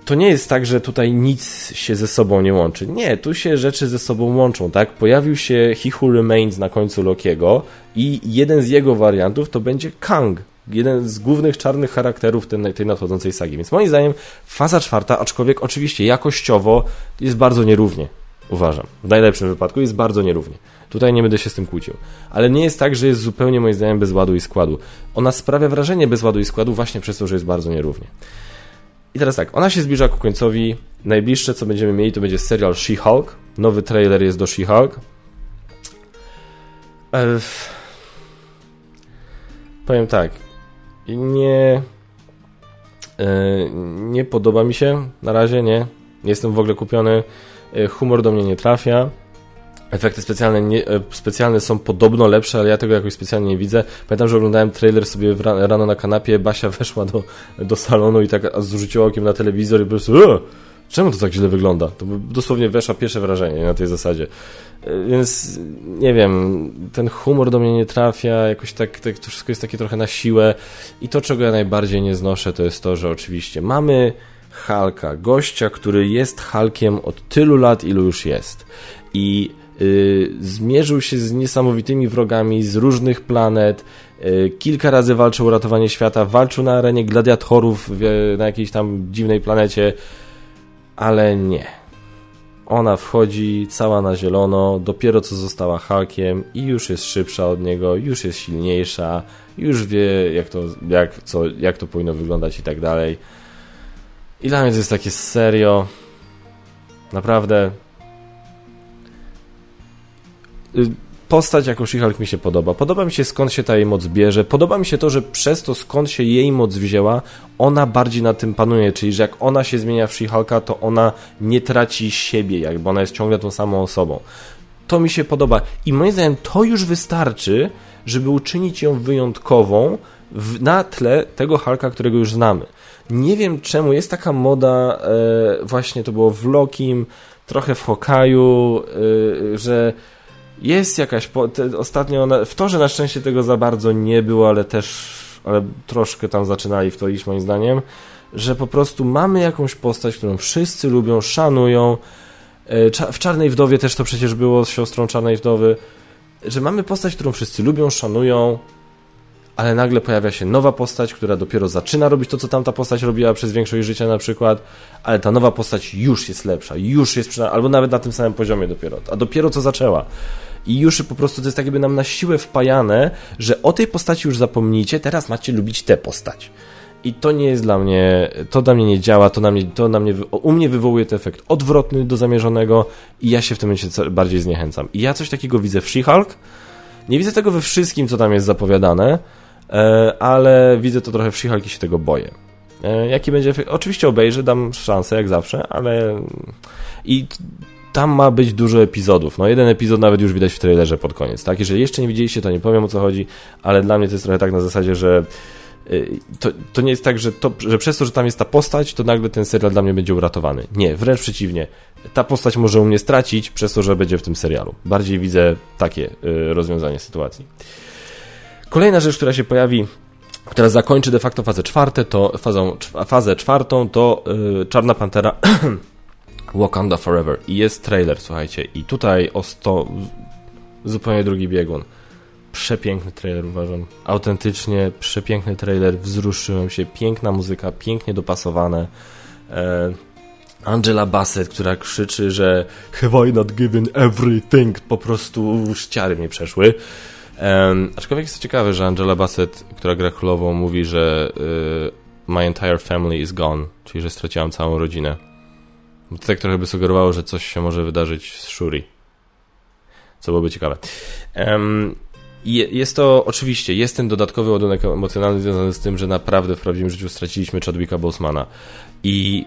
[0.06, 2.88] to nie jest tak, że tutaj nic się ze sobą nie łączy.
[2.88, 4.94] Nie, tu się rzeczy ze sobą łączą, tak?
[4.94, 7.64] Pojawił się He Who Remains na końcu Lokiego
[7.96, 12.86] i jeden z jego wariantów to będzie Kang, jeden z głównych czarnych charakterów tej, tej
[12.86, 13.58] nadchodzącej sagi.
[13.58, 14.14] Więc moim zdaniem
[14.46, 16.86] faza czwarta, aczkolwiek oczywiście jakościowo
[17.22, 18.08] jest bardzo nierównie,
[18.50, 18.88] uważam.
[19.04, 20.58] W najlepszym wypadku jest bardzo nierównie.
[20.94, 21.94] Tutaj nie będę się z tym kłócił.
[22.30, 24.80] Ale nie jest tak, że jest zupełnie moim zdaniem bez ładu i składu.
[25.16, 28.08] Ona sprawia wrażenie bez ładu i składu właśnie przez to, że jest bardzo nierównie.
[29.14, 30.76] I teraz tak, ona się zbliża ku końcowi.
[31.06, 33.26] Najbliższe, co będziemy mieli, to będzie serial She-Hulk.
[33.58, 34.90] Nowy trailer jest do She-Hulk.
[39.86, 40.32] Powiem tak,
[41.08, 41.82] nie...
[43.20, 43.70] E,
[44.00, 45.86] nie podoba mi się na razie, nie.
[46.24, 47.24] Jestem w ogóle kupiony.
[47.74, 49.10] E, humor do mnie nie trafia.
[49.94, 53.84] Efekty specjalne, nie, e, specjalne są podobno lepsze, ale ja tego jakoś specjalnie nie widzę.
[54.08, 57.24] Pamiętam, że oglądałem trailer sobie rano na kanapie, Basia weszła do,
[57.60, 60.14] do salonu i tak zrzuciła okiem na telewizor i po prostu
[60.90, 61.88] czemu to tak źle wygląda?
[61.88, 64.28] To dosłownie weszła pierwsze wrażenie na tej zasadzie.
[64.84, 69.52] E, więc nie wiem, ten humor do mnie nie trafia, jakoś tak, tak to wszystko
[69.52, 70.56] jest takie trochę na siłę
[71.02, 74.14] i to, czego ja najbardziej nie znoszę, to jest to, że oczywiście mamy
[74.52, 78.66] Halka, gościa, który jest Halkiem od tylu lat, ilu już jest.
[79.14, 79.50] I
[80.40, 83.86] zmierzył się z niesamowitymi wrogami z różnych planet,
[84.26, 87.90] y, kilka razy walczył o ratowanie świata, walczył na arenie gladiatorów
[88.38, 89.94] na jakiejś tam dziwnej planecie,
[90.96, 91.66] ale nie.
[92.66, 97.96] Ona wchodzi cała na zielono, dopiero co została Hulkiem i już jest szybsza od niego,
[97.96, 99.24] już jest silniejsza,
[99.58, 100.60] już wie jak to,
[100.90, 103.18] jak, co, jak to powinno wyglądać i tak dalej.
[104.42, 105.88] I dla mnie to jest takie serio.
[107.14, 107.83] Naprawdę Y,
[111.30, 112.74] postać jako She-Hulk mi się podoba.
[112.74, 114.44] Podoba mi się skąd się ta jej moc bierze.
[114.44, 117.22] Podoba mi się to, że przez to skąd się jej moc wzięła,
[117.58, 121.12] ona bardziej na tym panuje, czyli że jak ona się zmienia w She-Hulka, to ona
[121.42, 124.20] nie traci siebie, jakby ona jest ciągle tą samą osobą.
[124.88, 127.70] To mi się podoba i moim zdaniem to już wystarczy,
[128.06, 129.98] żeby uczynić ją wyjątkową
[130.32, 132.66] w, na tle tego Hulka, którego już znamy.
[133.10, 135.00] Nie wiem czemu jest taka moda,
[135.62, 137.06] e, właśnie to było w Lokim,
[137.46, 138.84] trochę w Hokaju,
[139.54, 139.94] e, że
[140.64, 141.28] jest jakaś.
[141.28, 145.14] Po, te, ostatnio ona, w torze na szczęście tego za bardzo nie było, ale też
[145.44, 147.82] ale troszkę tam zaczynali w to iść moim zdaniem,
[148.34, 151.98] że po prostu mamy jakąś postać, którą wszyscy lubią, szanują.
[152.66, 155.76] E, w Czarnej Wdowie też to przecież było z siostrą Czarnej Wdowy,
[156.46, 158.60] że mamy postać, którą wszyscy lubią, szanują,
[159.56, 163.34] ale nagle pojawia się nowa postać, która dopiero zaczyna robić to, co tamta postać robiła
[163.34, 164.64] przez większość życia na przykład,
[165.04, 168.68] ale ta nowa postać już jest lepsza, już jest, albo nawet na tym samym poziomie
[168.68, 170.06] dopiero, a dopiero co zaczęła
[170.68, 173.88] i już po prostu to jest tak jakby nam na siłę wpajane, że o tej
[173.88, 176.52] postaci już zapomnijcie, teraz macie lubić tę postać.
[177.04, 179.90] I to nie jest dla mnie, to dla mnie nie działa, to, na mnie, to
[179.90, 182.86] na mnie, u mnie wywołuje ten efekt odwrotny do zamierzonego
[183.22, 184.88] i ja się w tym momencie bardziej zniechęcam.
[184.94, 186.26] I ja coś takiego widzę w She-Hulk,
[187.10, 189.20] nie widzę tego we wszystkim, co tam jest zapowiadane,
[189.70, 192.32] e, ale widzę to trochę w She-Hulk i się tego boję.
[192.84, 193.70] E, jaki będzie efekt?
[193.70, 196.22] Oczywiście obejrzę, dam szansę, jak zawsze, ale...
[197.06, 197.28] I
[197.94, 199.38] tam ma być dużo epizodów.
[199.38, 201.60] No jeden epizod nawet już widać w trailerze pod koniec, tak?
[201.60, 203.28] Jeżeli jeszcze nie widzieliście, to nie powiem o co chodzi,
[203.64, 205.26] ale dla mnie to jest trochę tak na zasadzie, że
[205.92, 208.46] y, to, to nie jest tak, że, to, że przez to, że tam jest ta
[208.46, 210.68] postać, to nagle ten serial dla mnie będzie uratowany.
[210.76, 211.68] Nie, wręcz przeciwnie.
[212.14, 214.76] Ta postać może u mnie stracić przez to, że będzie w tym serialu.
[214.86, 217.46] Bardziej widzę takie y, rozwiązanie sytuacji.
[218.70, 219.86] Kolejna rzecz, która się pojawi
[220.46, 224.24] która zakończy de facto fazę czwartą, to fazą, fazę czwartą to
[224.58, 225.36] yy, Czarna Pantera
[226.54, 229.88] Wakanda Forever i jest trailer, słuchajcie, i tutaj o 100
[230.86, 231.84] zupełnie drugi biegun.
[232.52, 233.86] Przepiękny trailer uważam.
[234.06, 238.88] Autentycznie przepiękny trailer, wzruszyłem się, piękna muzyka, pięknie dopasowane.
[239.52, 239.94] E,
[240.66, 244.80] Angela Bassett, która krzyczy, że Have I not given everything?
[244.80, 246.74] Po prostu ściary mnie przeszły.
[247.96, 251.32] Aczkolwiek jest to ciekawe, że Angela Bassett, która gra królową, mówi, że
[251.90, 255.33] y, My entire family is gone, czyli że straciłam całą rodzinę.
[256.14, 258.84] Bo to tak trochę by sugerowało, że coś się może wydarzyć z Shuri.
[260.20, 260.78] Co byłoby ciekawe.
[261.36, 261.96] Um,
[262.72, 266.90] jest to, oczywiście, jest ten dodatkowy ładunek emocjonalny związany z tym, że naprawdę w prawdziwym
[266.90, 268.46] życiu straciliśmy Chadwicka Bosemana.
[269.04, 269.46] I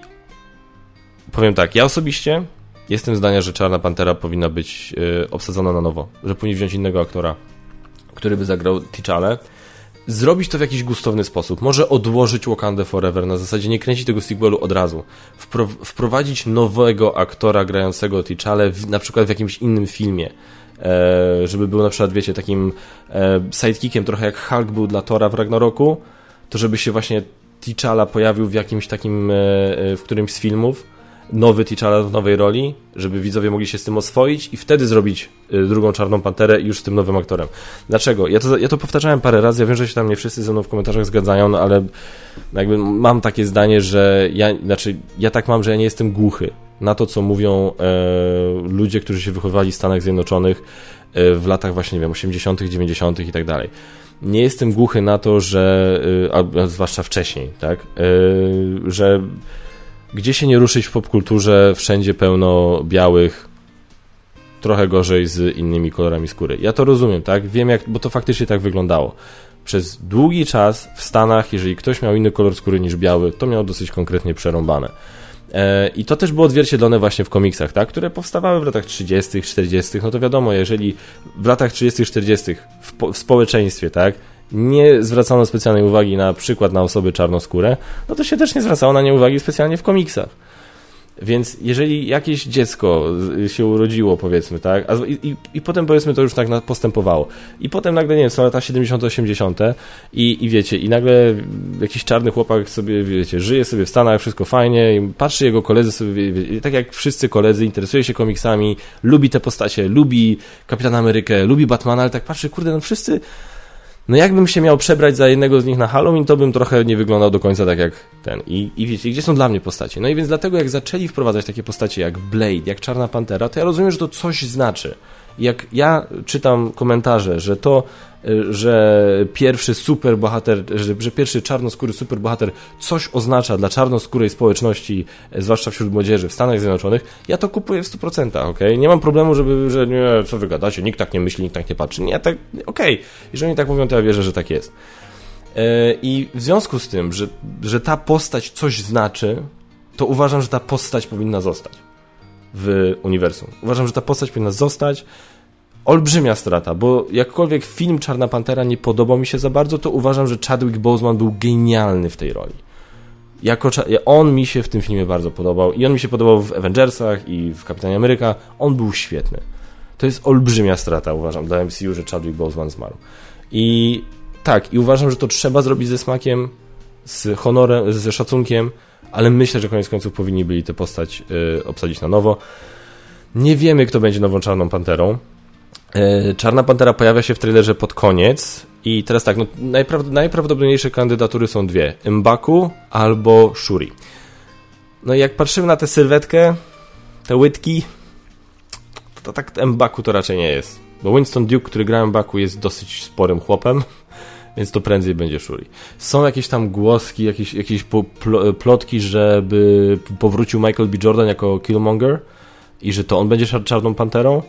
[1.33, 2.45] powiem tak, ja osobiście
[2.89, 4.95] jestem zdania, że Czarna Pantera powinna być
[5.25, 6.09] y, obsadzona na nowo.
[6.25, 7.35] Że powinni wziąć innego aktora,
[8.15, 9.39] który by zagrał T'Challę
[10.07, 11.63] zrobić to w jakiś gustowny sposób.
[11.63, 15.05] Może odłożyć Wakanda Forever, na zasadzie nie kręcić tego sequelu od razu.
[15.37, 20.31] Wpro wprowadzić nowego aktora grającego T'Challę na przykład w jakimś innym filmie.
[20.83, 22.73] E, żeby był na przykład, wiecie, takim
[23.11, 25.97] e, sidekickiem, trochę jak Hulk był dla Tora w Ragnaroku,
[26.51, 27.23] to żeby się właśnie
[27.63, 30.96] T'Challa pojawił w jakimś takim, e, e w którymś z filmów
[31.33, 35.29] nowy T'Challa w nowej roli, żeby widzowie mogli się z tym oswoić i wtedy zrobić
[35.53, 37.49] y, drugą Czarną Panterę już z tym nowym aktorem.
[37.89, 38.29] Dlaczego?
[38.29, 40.53] Ja to, ja to powtarzałem parę razy, ja wiem, że się tam nie wszyscy ze
[40.53, 41.85] mną w komentarzach zgadzają, no ale
[42.53, 46.51] jakby mam takie zdanie, że ja, znaczy ja tak mam, że ja nie jestem głuchy
[46.81, 50.63] na to, co mówią e, ludzie, którzy się wychowywali w Stanach Zjednoczonych
[51.15, 53.21] e, w latach właśnie, nie wiem, 80., 90.
[53.21, 53.71] i tak dalej.
[54.23, 56.01] Nie jestem głuchy na to, że,
[56.31, 58.03] e, a, zwłaszcza wcześniej, tak, e,
[58.91, 59.23] że
[60.15, 63.49] gdzie się nie ruszyć w popkulturze, wszędzie pełno białych,
[64.61, 66.59] trochę gorzej z innymi kolorami skóry.
[66.61, 67.49] Ja to rozumiem, tak?
[67.49, 69.15] Wiem, jak, bo to faktycznie tak wyglądało.
[69.65, 73.65] Przez długi czas w Stanach, jeżeli ktoś miał inny kolor skóry niż biały, to miał
[73.65, 74.89] dosyć konkretnie przerąbane.
[75.53, 77.89] E, I to też było odzwierciedlone właśnie w komiksach, tak?
[77.89, 79.99] które powstawały w latach 30., 40.
[80.03, 80.97] No to wiadomo, jeżeli
[81.37, 82.55] w latach 30., 40.
[82.81, 84.15] w, w społeczeństwie, tak,
[84.53, 87.77] nie zwracano specjalnej uwagi na przykład na osoby czarnoskóre,
[88.09, 90.29] no to się też nie zwracało na nie uwagi specjalnie w komiksach.
[91.23, 93.05] Więc jeżeli jakieś dziecko
[93.47, 97.29] się urodziło, powiedzmy, tak, a, i, i, potem powiedzmy to już tak postępowało,
[97.61, 99.59] i potem nagle, nie wiem, są lata 70., 80.
[100.13, 101.35] I, i wiecie, i nagle
[101.81, 105.93] jakiś czarny chłopak sobie, wiecie, żyje sobie w Stanach, wszystko fajnie, i patrzy jego koledzy
[105.93, 111.45] sobie, wiecie, tak jak wszyscy koledzy, interesuje się komiksami, lubi te postacie, lubi Kapitana Amerykę,
[111.45, 113.21] lubi Batmana, ale tak patrzy, kurde, no wszyscy
[114.09, 116.97] no jakbym się miał przebrać za jednego z nich na Halloween, to bym trochę nie
[116.97, 117.93] wyglądał do końca tak jak
[118.23, 118.43] ten.
[118.47, 120.01] I, i wiecie, gdzie są dla mnie postacie?
[120.01, 123.59] No i więc dlatego jak zaczęli wprowadzać takie postacie jak Blade, jak Czarna Pantera, to
[123.59, 124.95] ja rozumiem, że to coś znaczy
[125.39, 127.83] jak ja czytam komentarze, że to,
[128.25, 135.43] y, że pierwszy superbohater, że, że pierwszy czarnoskóry superbohater coś oznacza dla czarnoskórej społeczności, e,
[135.43, 138.59] zwłaszcza wśród młodzieży w Stanach Zjednoczonych, ja to kupuję w 100%, ok?
[138.79, 141.71] Nie mam problemu, żeby, że nie, co wy gadacie, nikt tak nie myśli, nikt tak
[141.71, 142.03] nie patrzy.
[142.03, 142.95] Nie, tak, okej.
[142.95, 143.07] Okay.
[143.33, 144.73] Jeżeli oni tak mówią, to ja wierzę, że tak jest.
[145.57, 147.29] E, I w związku z tym, że,
[147.63, 149.43] że ta postać coś znaczy,
[149.97, 151.86] to uważam, że ta postać powinna zostać
[152.57, 153.49] w uniwersum.
[153.63, 155.05] Uważam, że ta postać powinna zostać.
[155.85, 160.27] Olbrzymia strata, bo jakkolwiek film Czarna Pantera nie podobał mi się za bardzo, to uważam,
[160.27, 162.53] że Chadwick Boseman był genialny w tej roli.
[163.43, 163.71] Jako,
[164.05, 167.29] on mi się w tym filmie bardzo podobał i on mi się podobał w Avengersach
[167.29, 168.35] i w Kapitanie Ameryka.
[168.59, 169.41] On był świetny.
[169.99, 172.97] To jest olbrzymia strata, uważam, dla MCU, że Chadwick Boseman zmarł.
[173.53, 174.03] I
[174.45, 176.49] tak, i uważam, że to trzeba zrobić ze smakiem,
[177.05, 178.71] z honorem, ze szacunkiem,
[179.17, 181.23] ale myślę, że koniec końców powinni byli tę postać
[181.59, 182.37] y, obsadzić na nowo.
[183.35, 185.19] Nie wiemy, kto będzie nową Czarną Panterą.
[186.31, 190.91] Y, Czarna Pantera pojawia się w trailerze pod koniec i teraz tak, no, najprawd najprawdopodobniejsze
[190.91, 191.95] kandydatury są dwie.
[192.05, 193.93] Mbaku albo Shuri.
[195.03, 196.55] No i jak patrzymy na tę sylwetkę,
[197.27, 197.83] te łydki,
[199.23, 200.81] to tak Mbaku to raczej nie jest.
[201.03, 203.83] Bo Winston Duke, który gra Mbaku jest dosyć sporym chłopem
[204.57, 205.65] więc to prędzej będzie Shuri.
[205.99, 207.85] Są jakieś tam głoski, jakieś, jakieś
[208.59, 210.99] plotki, żeby powrócił Michael B.
[211.05, 212.21] Jordan jako Killmonger
[212.83, 214.43] i że to on będzie Czarną Panterą,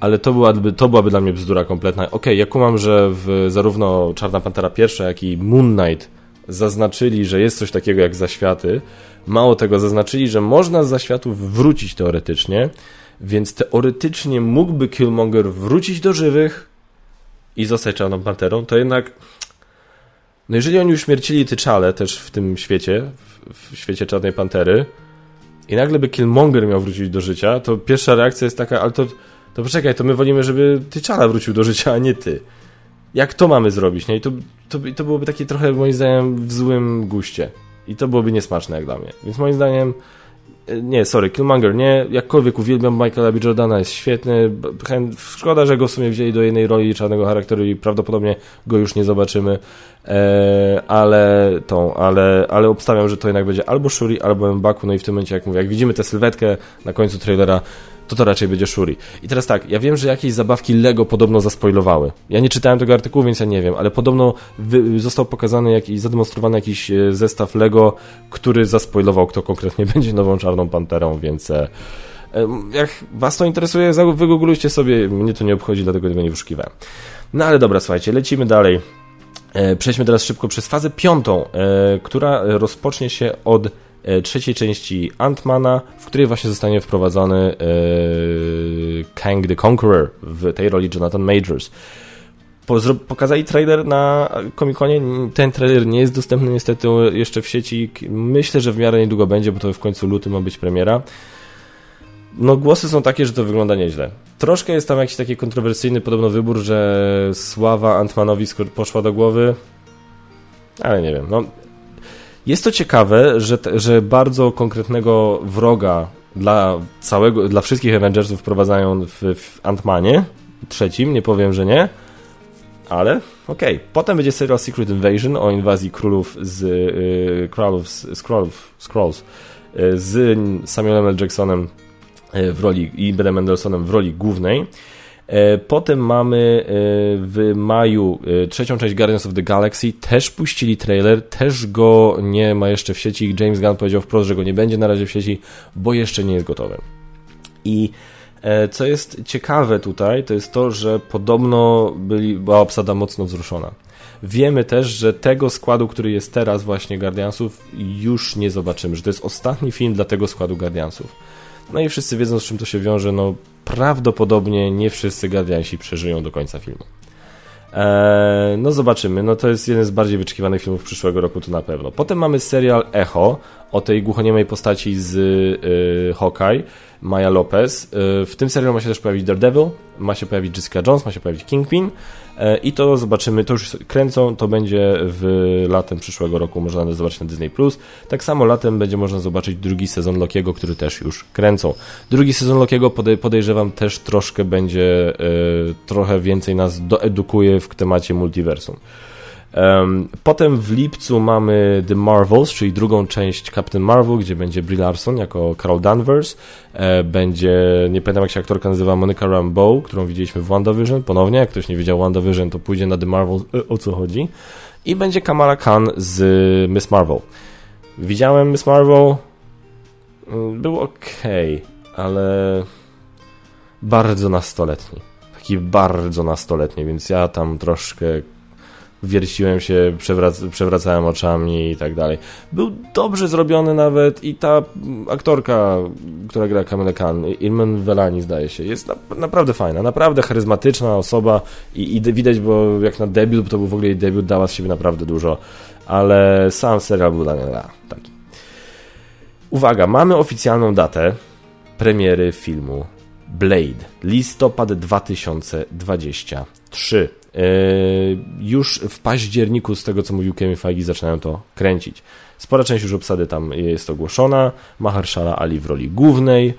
[0.00, 2.06] ale to byłaby, to byłaby dla mnie bzdura kompletna.
[2.06, 6.10] Okej, okay, ja kumam, że w, zarówno Czarna Pantera pierwsza, jak i Moon Knight
[6.48, 8.80] zaznaczyli, że jest coś takiego jak zaświaty.
[9.26, 12.70] Mało tego, zaznaczyli, że można z zaświatów wrócić teoretycznie,
[13.20, 16.68] więc teoretycznie mógłby Killmonger wrócić do żywych
[17.56, 19.12] i zostać Czarną Panterą, to jednak
[20.48, 23.10] no jeżeli oni już śmiercili Tyczale też w tym świecie,
[23.52, 24.86] w, w świecie Czarnej Pantery
[25.68, 29.06] i nagle by Killmonger miał wrócić do życia, to pierwsza reakcja jest taka, ale to,
[29.54, 32.40] to poczekaj, to my wolimy, żeby Tyczala wrócił do życia, a nie ty.
[33.14, 34.08] Jak to mamy zrobić?
[34.08, 34.16] Nie?
[34.16, 34.30] I to,
[34.68, 37.50] to, to byłoby takie trochę moim zdaniem w złym guście.
[37.88, 39.12] I to byłoby niesmaczne jak dla mnie.
[39.24, 39.94] Więc moim zdaniem
[40.82, 42.06] nie, sorry, Killmonger nie.
[42.10, 43.38] Jakkolwiek uwielbiam Michaela B.
[43.44, 44.50] Jordana, jest świetny.
[45.18, 48.36] Szkoda, że go w sumie wzięli do jednej roli czarnego charakteru i prawdopodobnie
[48.66, 49.58] go już nie zobaczymy.
[50.04, 54.86] Eee, ale tą, ale, ale obstawiam, że to jednak będzie albo Shuri, albo Mbaku.
[54.86, 57.60] No i w tym momencie, jak mówię, jak widzimy tę sylwetkę na końcu trailera,
[58.08, 58.96] to to raczej będzie Shuri.
[59.22, 62.12] I teraz tak, ja wiem, że jakieś zabawki Lego podobno zaspoilowały.
[62.30, 64.34] Ja nie czytałem tego artykułu, więc ja nie wiem, ale podobno
[64.96, 67.96] został pokazany jakiś, zademonstrowany jakiś e, zestaw Lego,
[68.30, 71.68] który zaspoilował, kto konkretnie będzie nową Czarną Panterą, więc e,
[72.34, 76.72] e, jak was to interesuje, wygooglujcie sobie, mnie to nie obchodzi, dlatego tego nie wyszukiwałem.
[77.32, 78.80] No ale dobra, słuchajcie, lecimy dalej.
[79.78, 81.44] Przejdźmy teraz szybko przez fazę piątą,
[82.02, 83.68] która rozpocznie się od
[84.22, 87.54] trzeciej części Antmana, w której właśnie zostanie wprowadzony e,
[89.14, 91.70] Kang the Conqueror w tej roli Jonathan Majors.
[93.08, 95.00] pokazali trailer na Comic-Conie.
[95.34, 97.90] Ten trailer nie jest dostępny niestety jeszcze w sieci.
[98.10, 101.02] Myślę, że w miarę niedługo będzie, bo to w końcu luty ma być premiera.
[102.38, 104.10] No głosy są takie, że to wygląda nieźle.
[104.38, 109.54] Troszkę jest tam jakiś taki kontrowersyjny podobno wybór, że sława Antmanowi poszła do głowy,
[110.82, 111.26] ale nie wiem.
[111.30, 111.44] No,
[112.46, 119.22] jest to ciekawe, że, że bardzo konkretnego wroga dla całego, dla wszystkich Avengersów wprowadzają w,
[119.34, 120.24] w Antmanie
[120.68, 121.88] trzecim, nie powiem, że nie,
[122.88, 123.76] ale okej.
[123.76, 123.88] Okay.
[123.92, 129.24] Potem będzie serial Secret Invasion o inwazji królów z yy, królów, z, królów, Scrolls
[129.74, 130.38] yy, z
[130.70, 131.16] Samuelem L.
[131.20, 131.68] Jacksonem
[132.34, 134.66] yy, w roli i Benem Mendelsonem w roli głównej.
[135.26, 136.70] E, potem mamy e,
[137.20, 139.92] w maju e, trzecią część Guardians of the Galaxy.
[139.92, 143.34] Też puścili trailer, też go nie ma jeszcze w sieci.
[143.40, 145.40] James Gunn powiedział wprost, że go nie będzie na razie w sieci,
[145.76, 146.78] bo jeszcze nie jest gotowy.
[147.64, 147.90] I
[148.70, 153.70] co jest ciekawe tutaj, to jest to, że podobno byli, była obsada mocno wzruszona.
[154.22, 159.10] Wiemy też, że tego składu, który jest teraz właśnie Guardiansów, już nie zobaczymy, że to
[159.10, 161.16] jest ostatni film dla tego składu Guardiansów.
[161.72, 163.34] No i wszyscy wiedzą, z czym to się wiąże, no
[163.66, 166.84] prawdopodobnie nie wszyscy Guardiansi przeżyją do końca filmu.
[167.72, 171.62] Eee, no zobaczymy, no to jest jeden z bardziej wyczekiwanych filmów przyszłego roku, to na
[171.62, 171.90] pewno.
[171.90, 173.38] Potem mamy serial Echo
[173.72, 176.62] o tej głuchoniemej postaci z y, Hawkeye,
[177.02, 177.84] Maya Lopez.
[177.84, 181.12] Y, w tym serialu ma się też pojawić Daredevil, ma się pojawić Jessica Jones, ma
[181.12, 181.90] się pojawić Kingpin
[182.62, 187.26] i to zobaczymy, to już kręcą, to będzie w latem przyszłego roku, można zobaczyć na
[187.26, 187.50] Disney+.
[188.08, 191.74] Tak samo latem będzie można zobaczyć drugi sezon Lokiego, który też już kręcą.
[192.10, 195.24] Drugi sezon Lokiego podejrzewam też troszkę będzie, e,
[195.86, 198.76] trochę więcej nas doedukuje w temacie multiversum.
[200.22, 205.16] Potem w lipcu mamy The Marvels, czyli drugą część Captain Marvel, gdzie będzie Brie Larson
[205.16, 206.36] jako Carol Danvers.
[206.72, 207.54] E, będzie,
[207.90, 211.02] nie pamiętam jak się aktorka nazywa, Monica Rambeau, którą widzieliśmy w WandaVision.
[211.02, 214.28] Ponownie, jak ktoś nie widział WandaVision, to pójdzie na The Marvels, e, o co chodzi.
[214.84, 217.18] I będzie Kamala Khan z Miss Marvel.
[217.98, 219.14] Widziałem Miss Marvel,
[220.28, 221.22] mm, był ok,
[221.96, 222.62] ale
[223.82, 225.00] bardzo nastoletni.
[225.34, 228.06] Taki bardzo nastoletni, więc ja tam troszkę
[229.02, 232.18] wierciłem się, przewrac przewracałem oczami i tak dalej.
[232.52, 234.62] Był dobrze zrobiony nawet i ta
[235.10, 235.76] aktorka,
[236.28, 241.40] która gra Kamele Khan, Ilmen Velani zdaje się, jest na naprawdę fajna, naprawdę charyzmatyczna osoba
[241.74, 244.52] i, i widać, bo jak na debiut, to był w ogóle jej debiut, dała z
[244.52, 245.38] siebie naprawdę dużo,
[245.86, 247.44] ale sam serial był dla mnie
[247.88, 248.10] taki.
[249.50, 251.12] Uwaga, mamy oficjalną datę
[251.78, 252.86] premiery filmu
[253.28, 257.08] Blade, listopad 2023.
[257.36, 257.40] E,
[258.40, 262.02] już w październiku, z tego co mówił Kevin Feige, zaczynają to kręcić.
[262.38, 264.52] Spora część już obsady tam jest ogłoszona.
[264.80, 266.54] Mahershala Ali w roli głównej.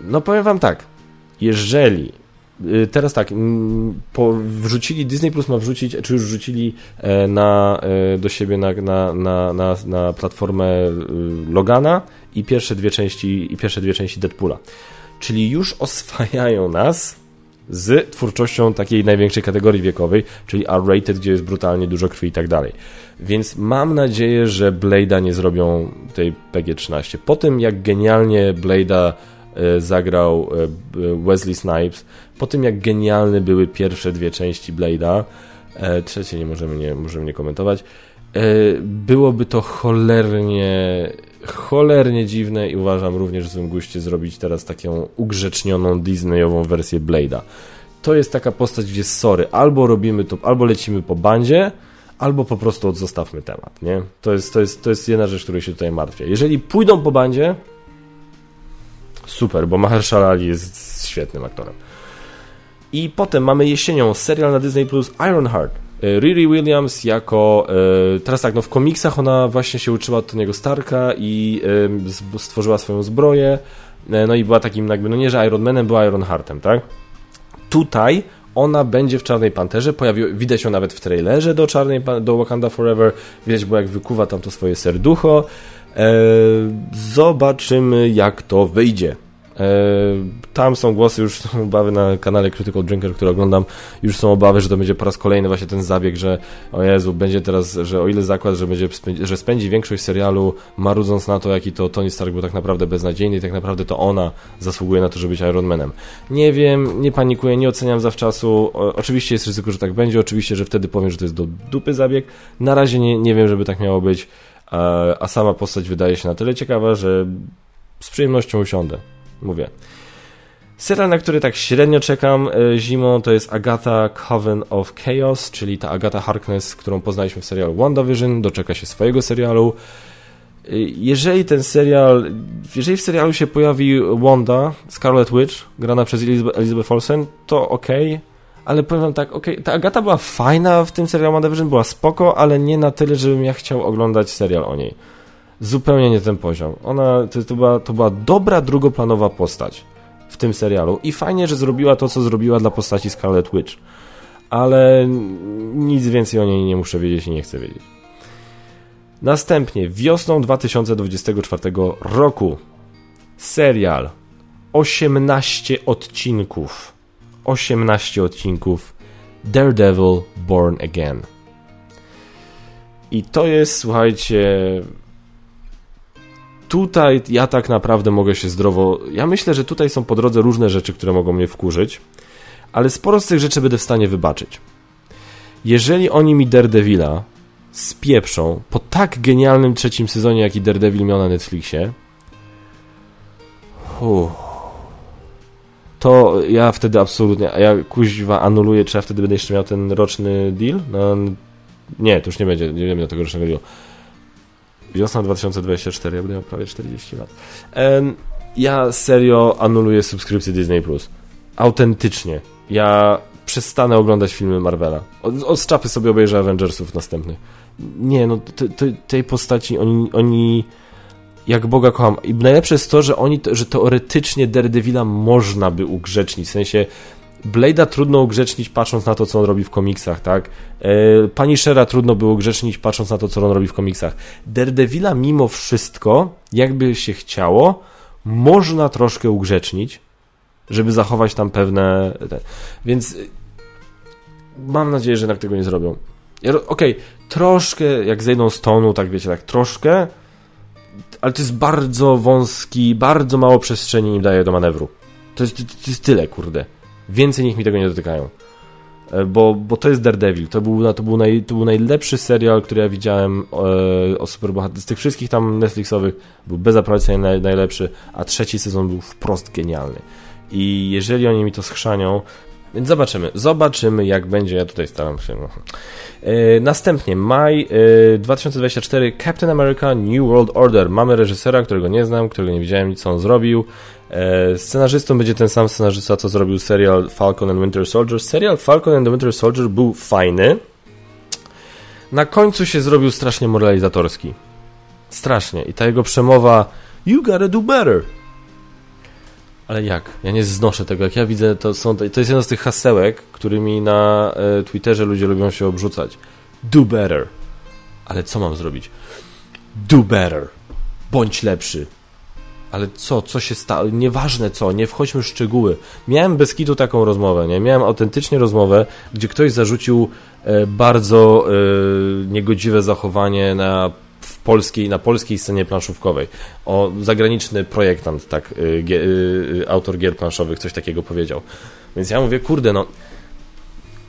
[0.00, 0.84] No powiem wam tak,
[1.40, 2.12] jeżeli
[2.66, 3.28] y, teraz tak,
[4.12, 8.72] po, wrzucili, Disney Plus ma wrzucić, czy już wrzucili e, na, e, do siebie na,
[8.72, 10.92] na, na, na, na platformę y,
[11.52, 12.02] Logana
[12.34, 14.58] i pierwsze dwie części, i pierwsze dwie części Deadpoola.
[15.20, 17.19] Czyli już oswajają nas
[17.70, 22.48] z twórczością takiej największej kategorii wiekowej, czyli R-rated, gdzie jest brutalnie dużo krwi i tak
[22.48, 22.72] dalej.
[23.20, 27.18] Więc mam nadzieję, że Blade'a nie zrobią tej PG-13.
[27.18, 29.12] Po tym, jak genialnie Blade'a
[29.54, 32.04] e, zagrał e, Wesley Snipes,
[32.38, 35.24] po tym, jak genialne były pierwsze dwie części Blade'a,
[35.74, 37.84] e, trzecie nie możemy nie, możemy nie komentować,
[38.82, 41.10] byłoby to cholernie
[41.46, 47.40] cholernie dziwne i uważam również w złym guście zrobić teraz taką ugrzecznioną Disneyową wersję Blade'a.
[48.02, 51.72] To jest taka postać, gdzie sorry, albo robimy to, albo lecimy po bandzie,
[52.18, 54.02] albo po prostu odzostawmy temat, nie?
[54.22, 56.26] To jest, to jest, to jest jedna rzecz, której się tutaj martwię.
[56.26, 57.54] Jeżeli pójdą po bandzie,
[59.26, 61.74] super, bo Mahershala Ali jest świetnym aktorem.
[62.92, 65.72] I potem mamy jesienią serial na Disney Plus Ironheart.
[66.02, 67.66] E, Riri Williams jako,
[68.16, 71.62] e, teraz tak, no w komiksach ona właśnie się uczyła od Tony'ego Starka i
[72.34, 73.58] e, stworzyła swoją zbroję,
[74.28, 76.80] no i była takim jakby, no nie, że Iron Manem, była Iron Heartem, tak?
[77.70, 78.22] Tutaj
[78.54, 82.68] ona będzie w Czarnej Panterze, pojawi, widać ją nawet w trailerze do Czarnej, do Wakanda
[82.68, 83.12] Forever,
[83.46, 85.44] widać było jak wykuwa tam to swoje serducho,
[86.92, 89.16] zobaczymy jak to wyjdzie.
[89.60, 89.64] E,
[90.54, 93.64] tam są głosy, już są obawy na kanale Critical Drinker, który oglądam,
[94.02, 96.38] już są obawy, że to będzie po raz kolejny właśnie ten zabieg, że
[96.72, 98.88] o Jezu, będzie teraz, że o ile zakład, że, będzie
[99.22, 103.36] że spędzi większość serialu marudząc na to, jaki to Tony Stark był tak naprawdę beznadziejny
[103.36, 104.30] i tak naprawdę to ona
[104.60, 105.92] zasługuje na to, żeby być Iron Manem.
[106.30, 108.70] Nie wiem, nie panikuję, nie oceniam zawczasu.
[108.74, 111.46] O, oczywiście jest ryzyko, że tak będzie, oczywiście, że wtedy powiem, że to jest do
[111.70, 112.24] dupy zabieg.
[112.60, 114.28] Na razie nie, nie wiem, żeby tak miało być,
[114.66, 117.26] a, a sama postać wydaje się na tyle ciekawa, że
[118.00, 118.98] z przyjemnością usiądę
[119.42, 119.70] mówię.
[120.80, 125.78] Serial, na który tak średnio czekam e, zimą, to jest Agatha Coven of Chaos, czyli
[125.78, 129.74] ta Agatha Harkness, którą poznaliśmy w serialu WandaVision, doczeka się swojego serialu.
[130.68, 132.30] E, jeżeli ten serial,
[132.76, 136.22] jeżeli w serialu się pojawi Wanda, Scarlet Witch, grana przez
[136.54, 137.86] Elizabeth Olsen, to ok,
[138.64, 142.38] ale powiem wam tak, ok, ta Agata była fajna w tym serialu WandaVision, była spoko,
[142.38, 144.94] ale nie na tyle, żebym ja chciał oglądać serial o niej.
[145.60, 146.74] Zupełnie nie ten poziom.
[146.84, 149.84] Ona, to, to, była, to była dobra drugoplanowa postać
[150.28, 150.98] w tym serialu.
[151.02, 153.72] I fajnie, że zrobiła to, co zrobiła dla postaci Scarlet Witch.
[154.50, 155.06] Ale
[155.74, 157.82] nic więcej o niej nie muszę wiedzieć i nie chcę wiedzieć.
[159.22, 162.58] Następnie wiosną 2024 roku
[163.36, 164.10] serial
[164.72, 166.92] 18 odcinków
[167.44, 168.94] 18 odcinków
[169.44, 171.22] Daredevil Born Again.
[173.10, 174.48] I to jest, słuchajcie,
[176.70, 179.00] tutaj ja tak naprawdę mogę się zdrowo.
[179.12, 182.00] Ja myślę, że tutaj są po drodze różne rzeczy, które mogą mnie wkurzyć,
[182.72, 184.60] ale sporo z tych rzeczy będę w stanie wybaczyć.
[185.64, 187.22] Jeżeli oni mi Daredevila
[187.72, 191.92] spieprzą po tak genialnym trzecim sezonie, jaki Daredevil miał na Netflixie,
[194.00, 194.32] uff,
[195.98, 200.52] to ja wtedy absolutnie, ja kuźwa anuluję, czy ja wtedy będę jeszcze miał ten roczny
[200.52, 200.80] deal?
[200.92, 201.16] No,
[201.98, 203.60] nie, to już nie będzie, nie wiem tego rocznego dealu.
[204.94, 207.30] Wiosna 2024, ja będę miał prawie 40 lat.
[208.56, 210.82] ja serio anuluję subskrypcję Disney+.
[210.82, 211.08] Plus.
[211.56, 212.40] Autentycznie.
[212.70, 215.00] Ja przestanę oglądać filmy Marvela.
[215.22, 217.38] Od, od czapy sobie obejrzę Avengersów następnych.
[217.98, 220.64] Nie, no te, te, tej postaci, oni, oni
[221.46, 222.16] jak Boga kocham.
[222.22, 226.86] I najlepsze jest to, że oni, że teoretycznie Daredevila można by ugrzecznić, w sensie
[227.44, 230.50] Blade'a trudno ugrzecznić patrząc na to, co on robi w komiksach, tak?
[230.80, 234.16] E, Pani Shera trudno było ugrzecznić patrząc na to, co on robi w komiksach.
[234.46, 237.82] Daredevila mimo wszystko, jakby się chciało,
[238.24, 240.00] można troszkę ugrzecznić,
[240.70, 242.18] żeby zachować tam pewne...
[242.84, 243.30] Więc y,
[244.66, 245.96] mam nadzieję, że jednak tego nie zrobią.
[246.40, 246.94] Okej, okay,
[247.28, 250.06] troszkę jak zejdą z tonu, tak wiecie, tak troszkę,
[251.20, 254.88] ale to jest bardzo wąski, bardzo mało przestrzeni im daje do manewru.
[255.34, 256.64] To jest, to jest tyle, kurde.
[257.10, 258.28] Więcej niech mi tego nie dotykają.
[259.10, 260.48] E, bo, bo to jest Daredevil.
[260.48, 263.46] To był, to był, naj, to był najlepszy serial, który ja widziałem
[264.12, 264.82] e, o superbohaterach.
[264.82, 266.14] Z tych wszystkich tam Netflixowych
[266.46, 269.98] był bezapelacyjnie naj, najlepszy, a trzeci sezon był wprost genialny.
[270.52, 272.20] I jeżeli oni mi to schrzanią,
[272.74, 273.30] więc zobaczymy.
[273.34, 274.56] Zobaczymy, jak będzie.
[274.56, 275.34] Ja tutaj staram się.
[275.34, 275.48] No.
[276.22, 277.68] E, następnie, maj
[278.14, 280.90] e, 2024, Captain America New World Order.
[280.90, 283.64] Mamy reżysera, którego nie znam, którego nie widziałem, co on zrobił.
[284.10, 288.20] E, scenarzystą będzie ten sam scenarzysta, co zrobił serial Falcon and Winter Soldier.
[288.20, 290.56] Serial Falcon and Winter Soldier był fajny.
[292.12, 294.34] Na końcu się zrobił strasznie moralizatorski.
[295.10, 295.62] Strasznie.
[295.62, 296.72] I ta jego przemowa
[297.06, 298.02] You gotta do better.
[299.68, 300.04] Ale jak?
[300.22, 301.04] Ja nie znoszę tego.
[301.04, 305.04] Jak ja widzę, to, są, to jest jedno z tych hasełek, którymi na e, Twitterze
[305.04, 306.18] ludzie lubią się obrzucać.
[306.62, 307.26] Do better.
[308.04, 308.90] Ale co mam zrobić?
[309.88, 310.48] Do better.
[311.10, 311.86] Bądź lepszy.
[312.72, 313.22] Ale co?
[313.22, 313.88] Co się stało?
[313.88, 315.76] Nieważne co, nie wchodźmy w szczegóły.
[316.08, 317.60] Miałem bez kitu taką rozmowę, nie?
[317.60, 320.08] Miałem autentycznie rozmowę, gdzie ktoś zarzucił
[320.44, 321.52] e, bardzo e,
[322.26, 323.90] niegodziwe zachowanie na
[324.20, 326.28] w polskiej, na polskiej scenie planszówkowej.
[326.66, 331.40] O, zagraniczny projektant, tak, y, y, autor gier planszowych coś takiego powiedział.
[331.96, 332.86] Więc ja mówię, kurde, no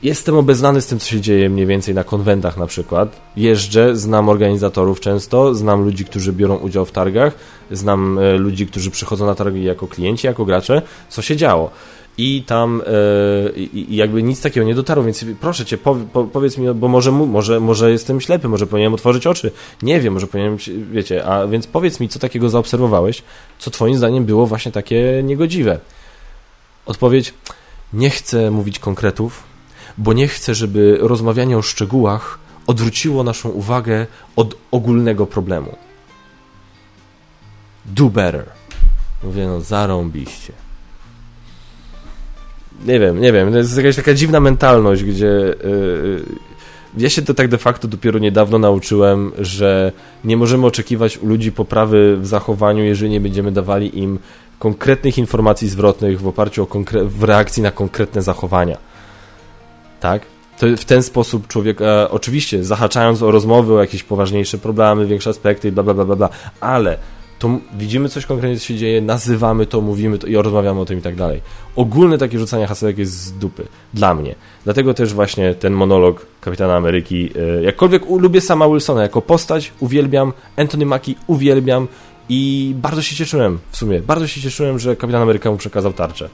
[0.02, 3.20] jestem obeznany z tym, co się dzieje mniej więcej na konwentach na przykład.
[3.36, 7.34] Jeżdżę, znam organizatorów często, znam ludzi, którzy biorą udział w targach,
[7.70, 11.70] znam e, ludzi, którzy przychodzą na targi jako klienci, jako gracze, co się działo
[12.18, 12.92] i tam e,
[13.88, 17.60] jakby nic takiego nie dotarło, więc proszę cię, po, po, powiedz mi, bo może, może,
[17.60, 19.50] może jestem ślepy, może powinienem otworzyć oczy,
[19.82, 20.56] nie wiem, może powinienem,
[20.92, 23.22] wiecie, a więc powiedz mi, co takiego zaobserwowałeś,
[23.58, 25.78] co twoim zdaniem było właśnie takie niegodziwe.
[26.86, 27.34] Odpowiedź,
[27.92, 29.51] nie chcę mówić konkretów,
[29.98, 35.76] bo nie chcę, żeby rozmawianie o szczegółach odwróciło naszą uwagę od ogólnego problemu.
[37.86, 38.44] Do better.
[39.22, 40.52] Mówię, no zarąbiście
[42.86, 46.24] nie wiem, nie wiem, to jest jakaś taka dziwna mentalność, gdzie yy,
[46.96, 49.92] ja się to tak de facto dopiero niedawno nauczyłem, że
[50.24, 54.18] nie możemy oczekiwać u ludzi poprawy w zachowaniu, jeżeli nie będziemy dawali im
[54.58, 56.66] konkretnych informacji zwrotnych w oparciu o
[57.04, 58.76] w reakcji na konkretne zachowania.
[60.02, 60.22] Tak?
[60.58, 65.30] To w ten sposób człowiek, e, oczywiście zahaczając o rozmowy, o jakieś poważniejsze problemy, większe
[65.30, 66.28] aspekty, bla, bla, bla, bla,
[66.60, 66.98] ale
[67.38, 70.98] to widzimy coś konkretnie, co się dzieje, nazywamy to, mówimy to i rozmawiamy o tym
[70.98, 71.40] i tak dalej.
[71.76, 73.66] Ogólne takie rzucanie hasełek jest z dupy.
[73.94, 74.34] Dla mnie.
[74.64, 80.32] Dlatego też właśnie ten monolog Kapitana Ameryki, e, jakkolwiek lubię sama Wilsona jako postać, uwielbiam,
[80.56, 81.88] Anthony Mackie uwielbiam
[82.28, 86.28] i bardzo się cieszyłem w sumie, bardzo się cieszyłem, że Kapitan Ameryka mu przekazał tarczę.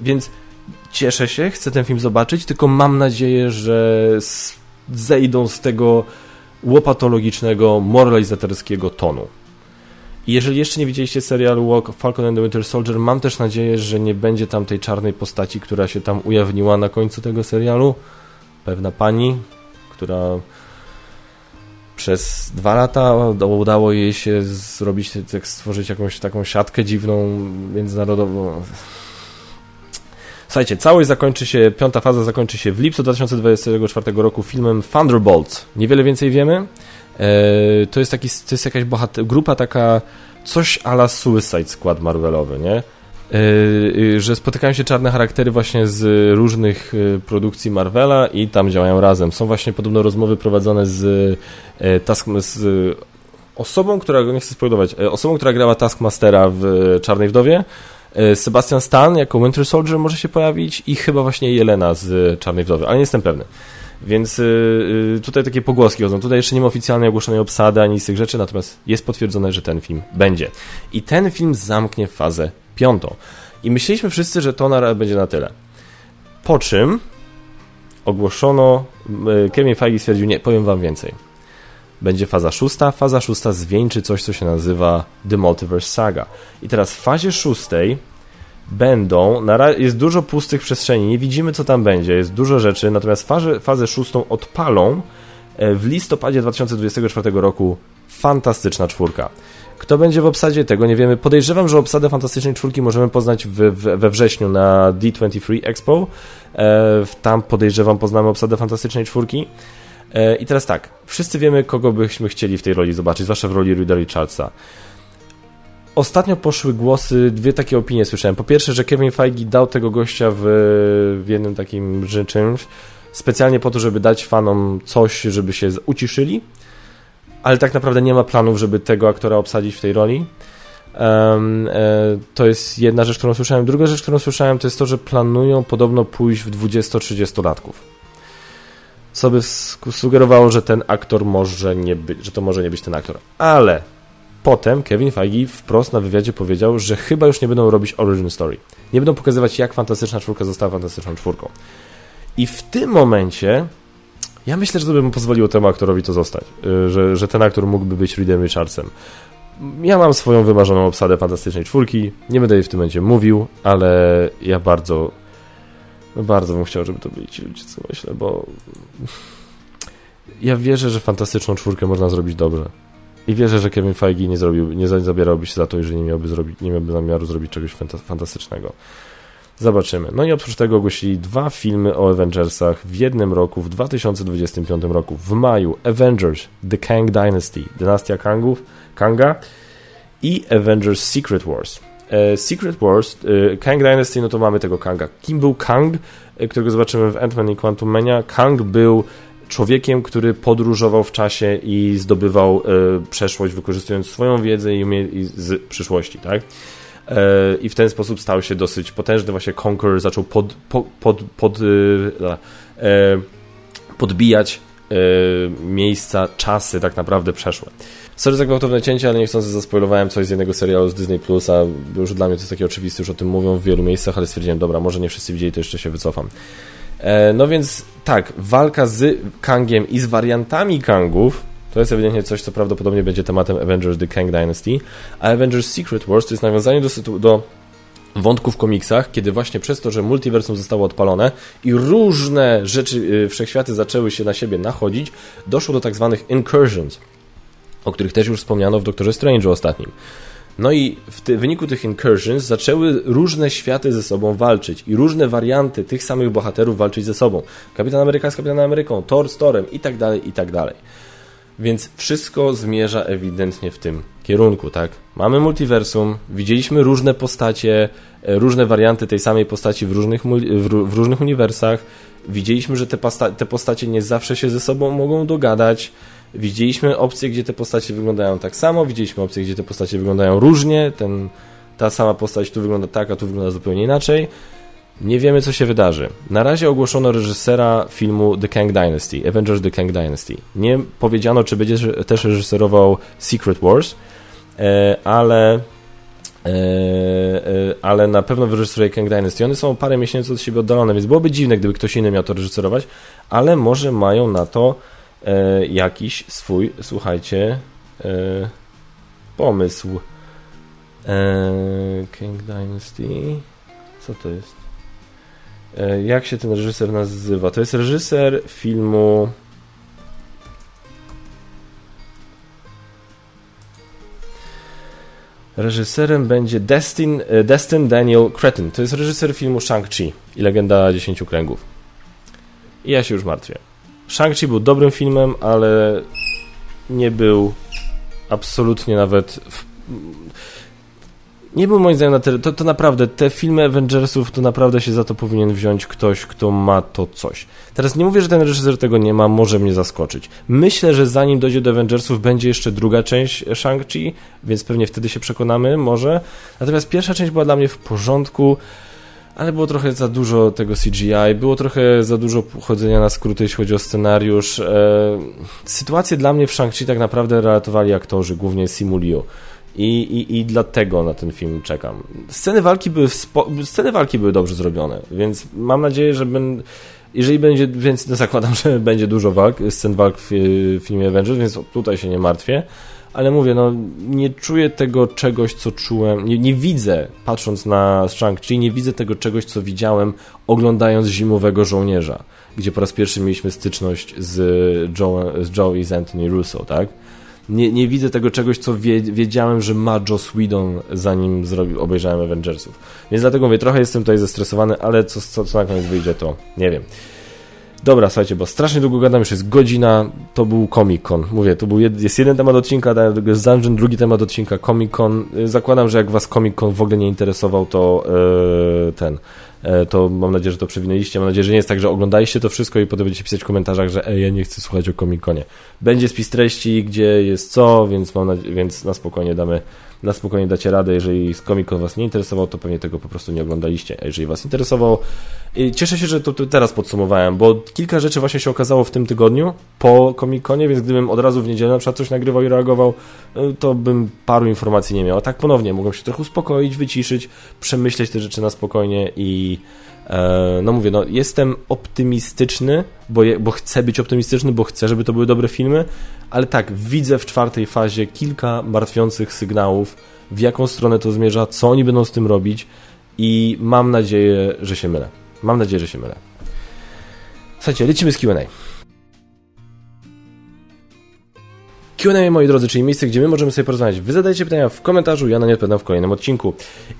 [0.00, 0.30] więc
[0.92, 4.08] cieszę się, chcę ten film zobaczyć, tylko mam nadzieję, że
[4.92, 6.04] zejdą z tego
[6.64, 9.26] łopatologicznego, moralizatorskiego tonu.
[10.26, 14.00] I jeżeli jeszcze nie widzieliście serialu Falcon and the Winter Soldier, mam też nadzieję, że
[14.00, 17.94] nie będzie tam tej czarnej postaci, która się tam ujawniła na końcu tego serialu.
[18.64, 19.36] Pewna pani,
[19.90, 20.20] która
[21.96, 23.14] przez dwa lata
[23.44, 27.28] udało jej się zrobić, tak stworzyć jakąś taką siatkę dziwną,
[27.74, 28.62] międzynarodową.
[30.48, 35.66] Słuchajcie, całość zakończy się, piąta faza zakończy się w lipcu 2024 roku filmem Thunderbolts.
[35.76, 36.66] Niewiele więcej wiemy.
[37.18, 40.00] E, to jest, taki, to jest jakaś bohater, grupa taka,
[40.44, 42.72] coś ala Suicide Squad Marvelowy, nie?
[42.72, 42.82] E,
[44.16, 46.92] e, że spotykają się czarne charaktery właśnie z różnych
[47.26, 49.32] produkcji Marvela i tam działają razem.
[49.32, 51.38] Są właśnie podobno rozmowy prowadzone z,
[52.04, 52.98] task, z
[53.56, 56.62] osobą, która, nie chcę spoilować, osobą, która grała Taskmastera w
[57.02, 57.64] Czarnej Wdowie,
[58.34, 62.86] Sebastian Stan jako Winter Soldier może się pojawić i chyba właśnie Jelena z Czarnej Wdowy,
[62.86, 63.44] ale nie jestem pewny.
[64.02, 66.20] Więc yy, tutaj takie pogłoski chodzą.
[66.20, 69.62] Tutaj jeszcze nie ma oficjalnej ogłoszonej obsady ani z tych rzeczy, natomiast jest potwierdzone, że
[69.62, 70.50] ten film będzie.
[70.92, 73.14] I ten film zamknie fazę piątą.
[73.62, 75.52] I myśleliśmy wszyscy, że to na, będzie na tyle.
[76.44, 77.00] Po czym
[78.04, 78.84] ogłoszono,
[79.52, 81.27] Kevin Feige stwierdził, nie, powiem wam więcej.
[82.02, 82.90] Będzie faza szósta.
[82.92, 86.26] Faza szósta zwieńczy coś, co się nazywa The Multiverse Saga.
[86.62, 87.98] I teraz w fazie szóstej
[88.70, 89.46] będą,
[89.78, 93.86] jest dużo pustych przestrzeni, nie widzimy co tam będzie, jest dużo rzeczy, natomiast fazę, fazę
[93.86, 95.00] szóstą odpalą
[95.56, 97.76] e, w listopadzie 2024 roku
[98.08, 99.28] fantastyczna czwórka.
[99.78, 101.16] Kto będzie w obsadzie, tego nie wiemy.
[101.16, 106.06] Podejrzewam, że obsadę Fantastycznej Czwórki możemy poznać w, w, we wrześniu na D23 Expo.
[106.54, 109.46] E, tam podejrzewam poznamy obsadę Fantastycznej Czwórki.
[110.14, 113.52] E, I teraz tak, wszyscy wiemy, kogo byśmy chcieli w tej roli zobaczyć, zwłaszcza w
[113.52, 114.50] roli Rida Richardsa.
[115.94, 118.36] Ostatnio poszły głosy, dwie takie opinie słyszałem.
[118.36, 120.40] Po pierwsze, że Kevin Feige dał tego gościa w,
[121.24, 122.66] w jednym takim czymś
[123.12, 126.40] specjalnie po to, żeby dać fanom coś, żeby się uciszyli,
[127.42, 130.24] ale tak naprawdę nie ma planów, żeby tego aktora obsadzić w tej roli.
[131.00, 131.72] Um, e,
[132.34, 133.64] to jest jedna rzecz, którą słyszałem.
[133.64, 137.97] Druga rzecz, którą słyszałem, to jest to, że planują podobno pójść w 20-30 latków.
[139.18, 139.42] Co by
[139.92, 143.18] sugerowało, że ten aktor może nie być, że to może nie być ten aktor.
[143.38, 143.82] Ale
[144.42, 148.56] Potem Kevin Feige wprost na wywiadzie powiedział, że chyba już nie będą robić origin story.
[148.92, 151.48] Nie będą pokazywać, jak Fantastyczna Czwórka została Fantastyczną Czwórką.
[152.36, 153.66] I w tym momencie
[154.46, 156.44] ja myślę, że to bym pozwoliło temu aktorowi to zostać.
[156.86, 158.90] Y, że, że ten aktor mógłby być Reedem Richardsem.
[159.82, 162.12] Ja mam swoją wymarzoną obsadę Fantastycznej Czwórki.
[162.30, 165.10] Nie będę jej w tym momencie mówił, ale ja bardzo
[166.22, 168.46] bardzo bym chciał, żeby to byli ci ludzie, co myślę, bo
[170.42, 172.68] ja wierzę, że Fantastyczną Czwórkę można zrobić dobrze.
[173.26, 176.28] I wierzę, że Kevin Feige nie, zrobił, nie zabierałby się za to, jeżeli nie miałby,
[176.28, 177.74] zrobić, nie miałby zamiaru zrobić czegoś
[178.06, 178.72] fantastycznego.
[179.58, 180.08] Zobaczymy.
[180.12, 185.16] No i oprócz tego ogłosili dwa filmy o Avengersach w jednym roku, w 2025 roku.
[185.16, 188.62] W maju Avengers The Kang Dynasty, dynastia Kangów,
[188.94, 189.34] Kanga
[190.22, 191.80] i Avengers Secret Wars.
[192.10, 195.08] E, Secret Wars, e, Kang Dynasty, no to mamy tego Kanga.
[195.22, 195.94] Kim był Kang,
[196.38, 198.22] e, którego zobaczymy w Ant-Man i Quantum Mania?
[198.22, 199.04] Kang był
[199.48, 202.62] człowiekiem, który podróżował w czasie i zdobywał
[203.10, 204.80] przeszłość, wykorzystując swoją wiedzę i,
[205.12, 206.42] i z przyszłości, tak?
[207.60, 209.30] I w ten sposób stał się dosyć potężny.
[209.30, 211.58] Właśnie Conqueror zaczął pod, pod, pod, pod
[213.98, 214.60] podbijać
[215.60, 217.70] miejsca, czasy tak naprawdę przeszłe.
[218.16, 221.64] Sorry za gwałtowne cięcie, ale niechcący zaspoilowałem coś z jednego serialu z Disney Plusa.
[221.96, 224.26] Już dla mnie to jest takie oczywiste, już o tym mówią w wielu miejscach, ale
[224.26, 226.28] stwierdziłem, dobra, może nie wszyscy widzieli, to jeszcze się wycofam.
[226.98, 231.42] E, no więc tak, walka z Kangiem i z wariantami Kangów
[231.74, 234.80] to jest ewidentnie coś, co prawdopodobnie będzie tematem Avengers The Kang Dynasty,
[235.20, 237.42] a Avengers Secret Wars to jest nawiązanie do, do
[238.22, 241.32] wątków w komiksach, kiedy właśnie przez to, że multiversum zostało odpalone
[241.64, 245.12] i różne rzeczy, yy, wszechświaty zaczęły się na siebie nachodzić,
[245.46, 246.98] doszło do tak zwanych incursions,
[247.84, 249.90] o których też już wspomniano w Doktorze Strange ostatnim.
[250.58, 255.28] No i w ty, wyniku tych incursions zaczęły różne światy ze sobą walczyć i różne
[255.28, 257.42] warianty tych samych bohaterów walczyć ze sobą.
[257.74, 260.74] Kapitan Ameryka z Kapitanem Ameryką, Thor z Torem i tak dalej, i tak dalej.
[261.58, 264.90] Więc wszystko zmierza ewidentnie w tym kierunku, tak?
[265.16, 267.88] Mamy multiversum, widzieliśmy różne postacie,
[268.22, 270.22] różne warianty tej samej postaci w różnych,
[270.84, 271.84] w różnych uniwersach.
[272.28, 272.98] Widzieliśmy, że te,
[273.36, 275.92] te postacie nie zawsze się ze sobą mogą dogadać.
[276.34, 280.92] Widzieliśmy opcje, gdzie te postacie wyglądają tak samo, widzieliśmy opcje, gdzie te postacie wyglądają różnie,
[280.96, 281.28] ten,
[281.76, 284.28] ta sama postać tu wygląda tak, a tu wygląda zupełnie inaczej.
[285.00, 286.08] Nie wiemy, co się wydarzy.
[286.30, 290.36] Na razie ogłoszono reżysera filmu The Kang Dynasty, Avengers The Kang Dynasty.
[290.56, 293.94] Nie powiedziano, czy będzie też reżyserował Secret Wars,
[294.58, 295.60] e, ale
[297.82, 299.44] ale na pewno wyreżyseruje Kang Dynasty.
[299.44, 302.32] One są parę miesięcy od siebie oddalone, więc byłoby dziwne, gdyby ktoś inny miał to
[302.32, 302.86] reżyserować,
[303.30, 304.74] ale może mają na to
[305.68, 307.58] jakiś swój, słuchajcie,
[309.36, 310.00] pomysł.
[312.18, 313.08] King Dynasty.
[314.00, 314.54] Co to jest?
[316.04, 317.50] Jak się ten reżyser nazywa?
[317.50, 319.28] To jest reżyser filmu.
[325.58, 328.70] Reżyserem będzie Destin, e, Destin Daniel Cretton.
[328.70, 331.64] To jest reżyser filmu Shang-Chi i Legenda Dziesięciu Kręgów.
[332.84, 333.58] I ja się już martwię.
[334.08, 336.02] Shang-Chi był dobrym filmem, ale
[336.90, 337.54] nie był
[338.28, 339.64] absolutnie nawet w
[341.56, 342.38] nie był moim zdaniem na tyle.
[342.38, 346.50] To, to naprawdę, te filmy Avengersów, to naprawdę się za to powinien wziąć ktoś, kto
[346.50, 347.46] ma to coś.
[347.74, 350.30] Teraz nie mówię, że ten reżyser tego nie ma, może mnie zaskoczyć.
[350.48, 354.12] Myślę, że zanim dojdzie do Avengersów, będzie jeszcze druga część Shang-Chi,
[354.44, 356.20] więc pewnie wtedy się przekonamy, może.
[356.60, 358.56] Natomiast pierwsza część była dla mnie w porządku
[359.38, 363.56] ale było trochę za dużo tego CGI, było trochę za dużo chodzenia na skróty, jeśli
[363.56, 364.60] chodzi o scenariusz.
[364.60, 365.18] E,
[365.64, 369.22] sytuację dla mnie w Shang-Chi tak naprawdę relatowali aktorzy, głównie Simu Liu.
[369.78, 372.02] I, i, I dlatego na ten film czekam.
[372.28, 373.08] Sceny walki były,
[373.64, 376.62] sceny walki były dobrze zrobione, więc mam nadzieję, że ben,
[377.14, 381.58] jeżeli będzie, więc zakładam, że będzie dużo walk, scen walk w, w filmie Avengers, więc
[381.72, 382.62] tutaj się nie martwię.
[383.12, 383.72] Ale mówię, no
[384.08, 389.14] nie czuję tego czegoś, co czułem, nie, nie widzę, patrząc na Shang-Chi, nie widzę tego
[389.14, 390.12] czegoś, co widziałem
[390.46, 392.22] oglądając Zimowego Żołnierza,
[392.56, 394.38] gdzie po raz pierwszy mieliśmy styczność z
[395.00, 396.88] Joe, z Joe i z Anthony Russo, tak?
[397.48, 402.20] Nie, nie widzę tego czegoś, co wie, wiedziałem, że ma Joss Whedon, zanim zrobił, obejrzałem
[402.20, 402.78] Avengersów.
[403.10, 406.36] Więc dlatego mówię, trochę jestem tutaj zestresowany, ale co, co, co na koniec wyjdzie, to
[406.56, 406.82] nie wiem.
[407.84, 411.24] Dobra, słuchajcie, bo strasznie długo gadam, już jest godzina, to był Comic Con.
[411.32, 412.94] Mówię, to był jed, jest jeden temat odcinka,
[413.26, 415.24] jest Dungeon, drugi temat odcinka Comic Con.
[415.44, 418.04] Zakładam, że jak was Comic Con w ogóle nie interesował, to
[418.86, 419.18] yy, ten
[419.90, 421.18] to mam nadzieję, że to przewinęliście.
[421.18, 423.44] Mam nadzieję, że nie jest tak, że oglądaliście to wszystko i potem będziecie pisać w
[423.44, 425.44] komentarzach, że ej, ja nie chcę słuchać o Comic-Conie.
[425.80, 429.60] Będzie spis treści, gdzie jest co, więc, mam nadzieję, więc na spokojnie damy
[430.02, 430.94] na spokojnie dacie radę.
[430.94, 431.34] Jeżeli
[431.66, 433.96] Con Was nie interesował, to pewnie tego po prostu nie oglądaliście.
[434.02, 434.98] A jeżeli Was interesował,
[435.74, 439.06] cieszę się, że to, to teraz podsumowałem, bo kilka rzeczy właśnie się okazało w tym
[439.06, 442.48] tygodniu po Comic Conie, więc gdybym od razu w niedzielę na przykład coś nagrywał i
[442.48, 442.94] reagował,
[443.36, 445.18] y, to bym paru informacji nie miał.
[445.18, 447.28] A tak ponownie, mogłem się trochę uspokoić, wyciszyć,
[447.60, 449.58] przemyśleć te rzeczy na spokojnie i
[450.62, 455.12] no mówię, no jestem optymistyczny, bo, je, bo chcę być optymistyczny, bo chcę, żeby to
[455.12, 455.84] były dobre filmy,
[456.30, 459.96] ale tak, widzę w czwartej fazie kilka martwiących sygnałów,
[460.30, 462.66] w jaką stronę to zmierza, co oni będą z tym robić
[463.18, 465.08] i mam nadzieję, że się mylę.
[465.42, 466.14] Mam nadzieję, że się mylę.
[467.58, 468.67] Słuchajcie, lecimy z Q&A.
[471.98, 474.00] Q&A, moi drodzy, czyli miejsce, gdzie my możemy sobie porozmawiać.
[474.00, 476.54] Wy zadajcie pytania w komentarzu, ja na nie odpowiadam w kolejnym odcinku.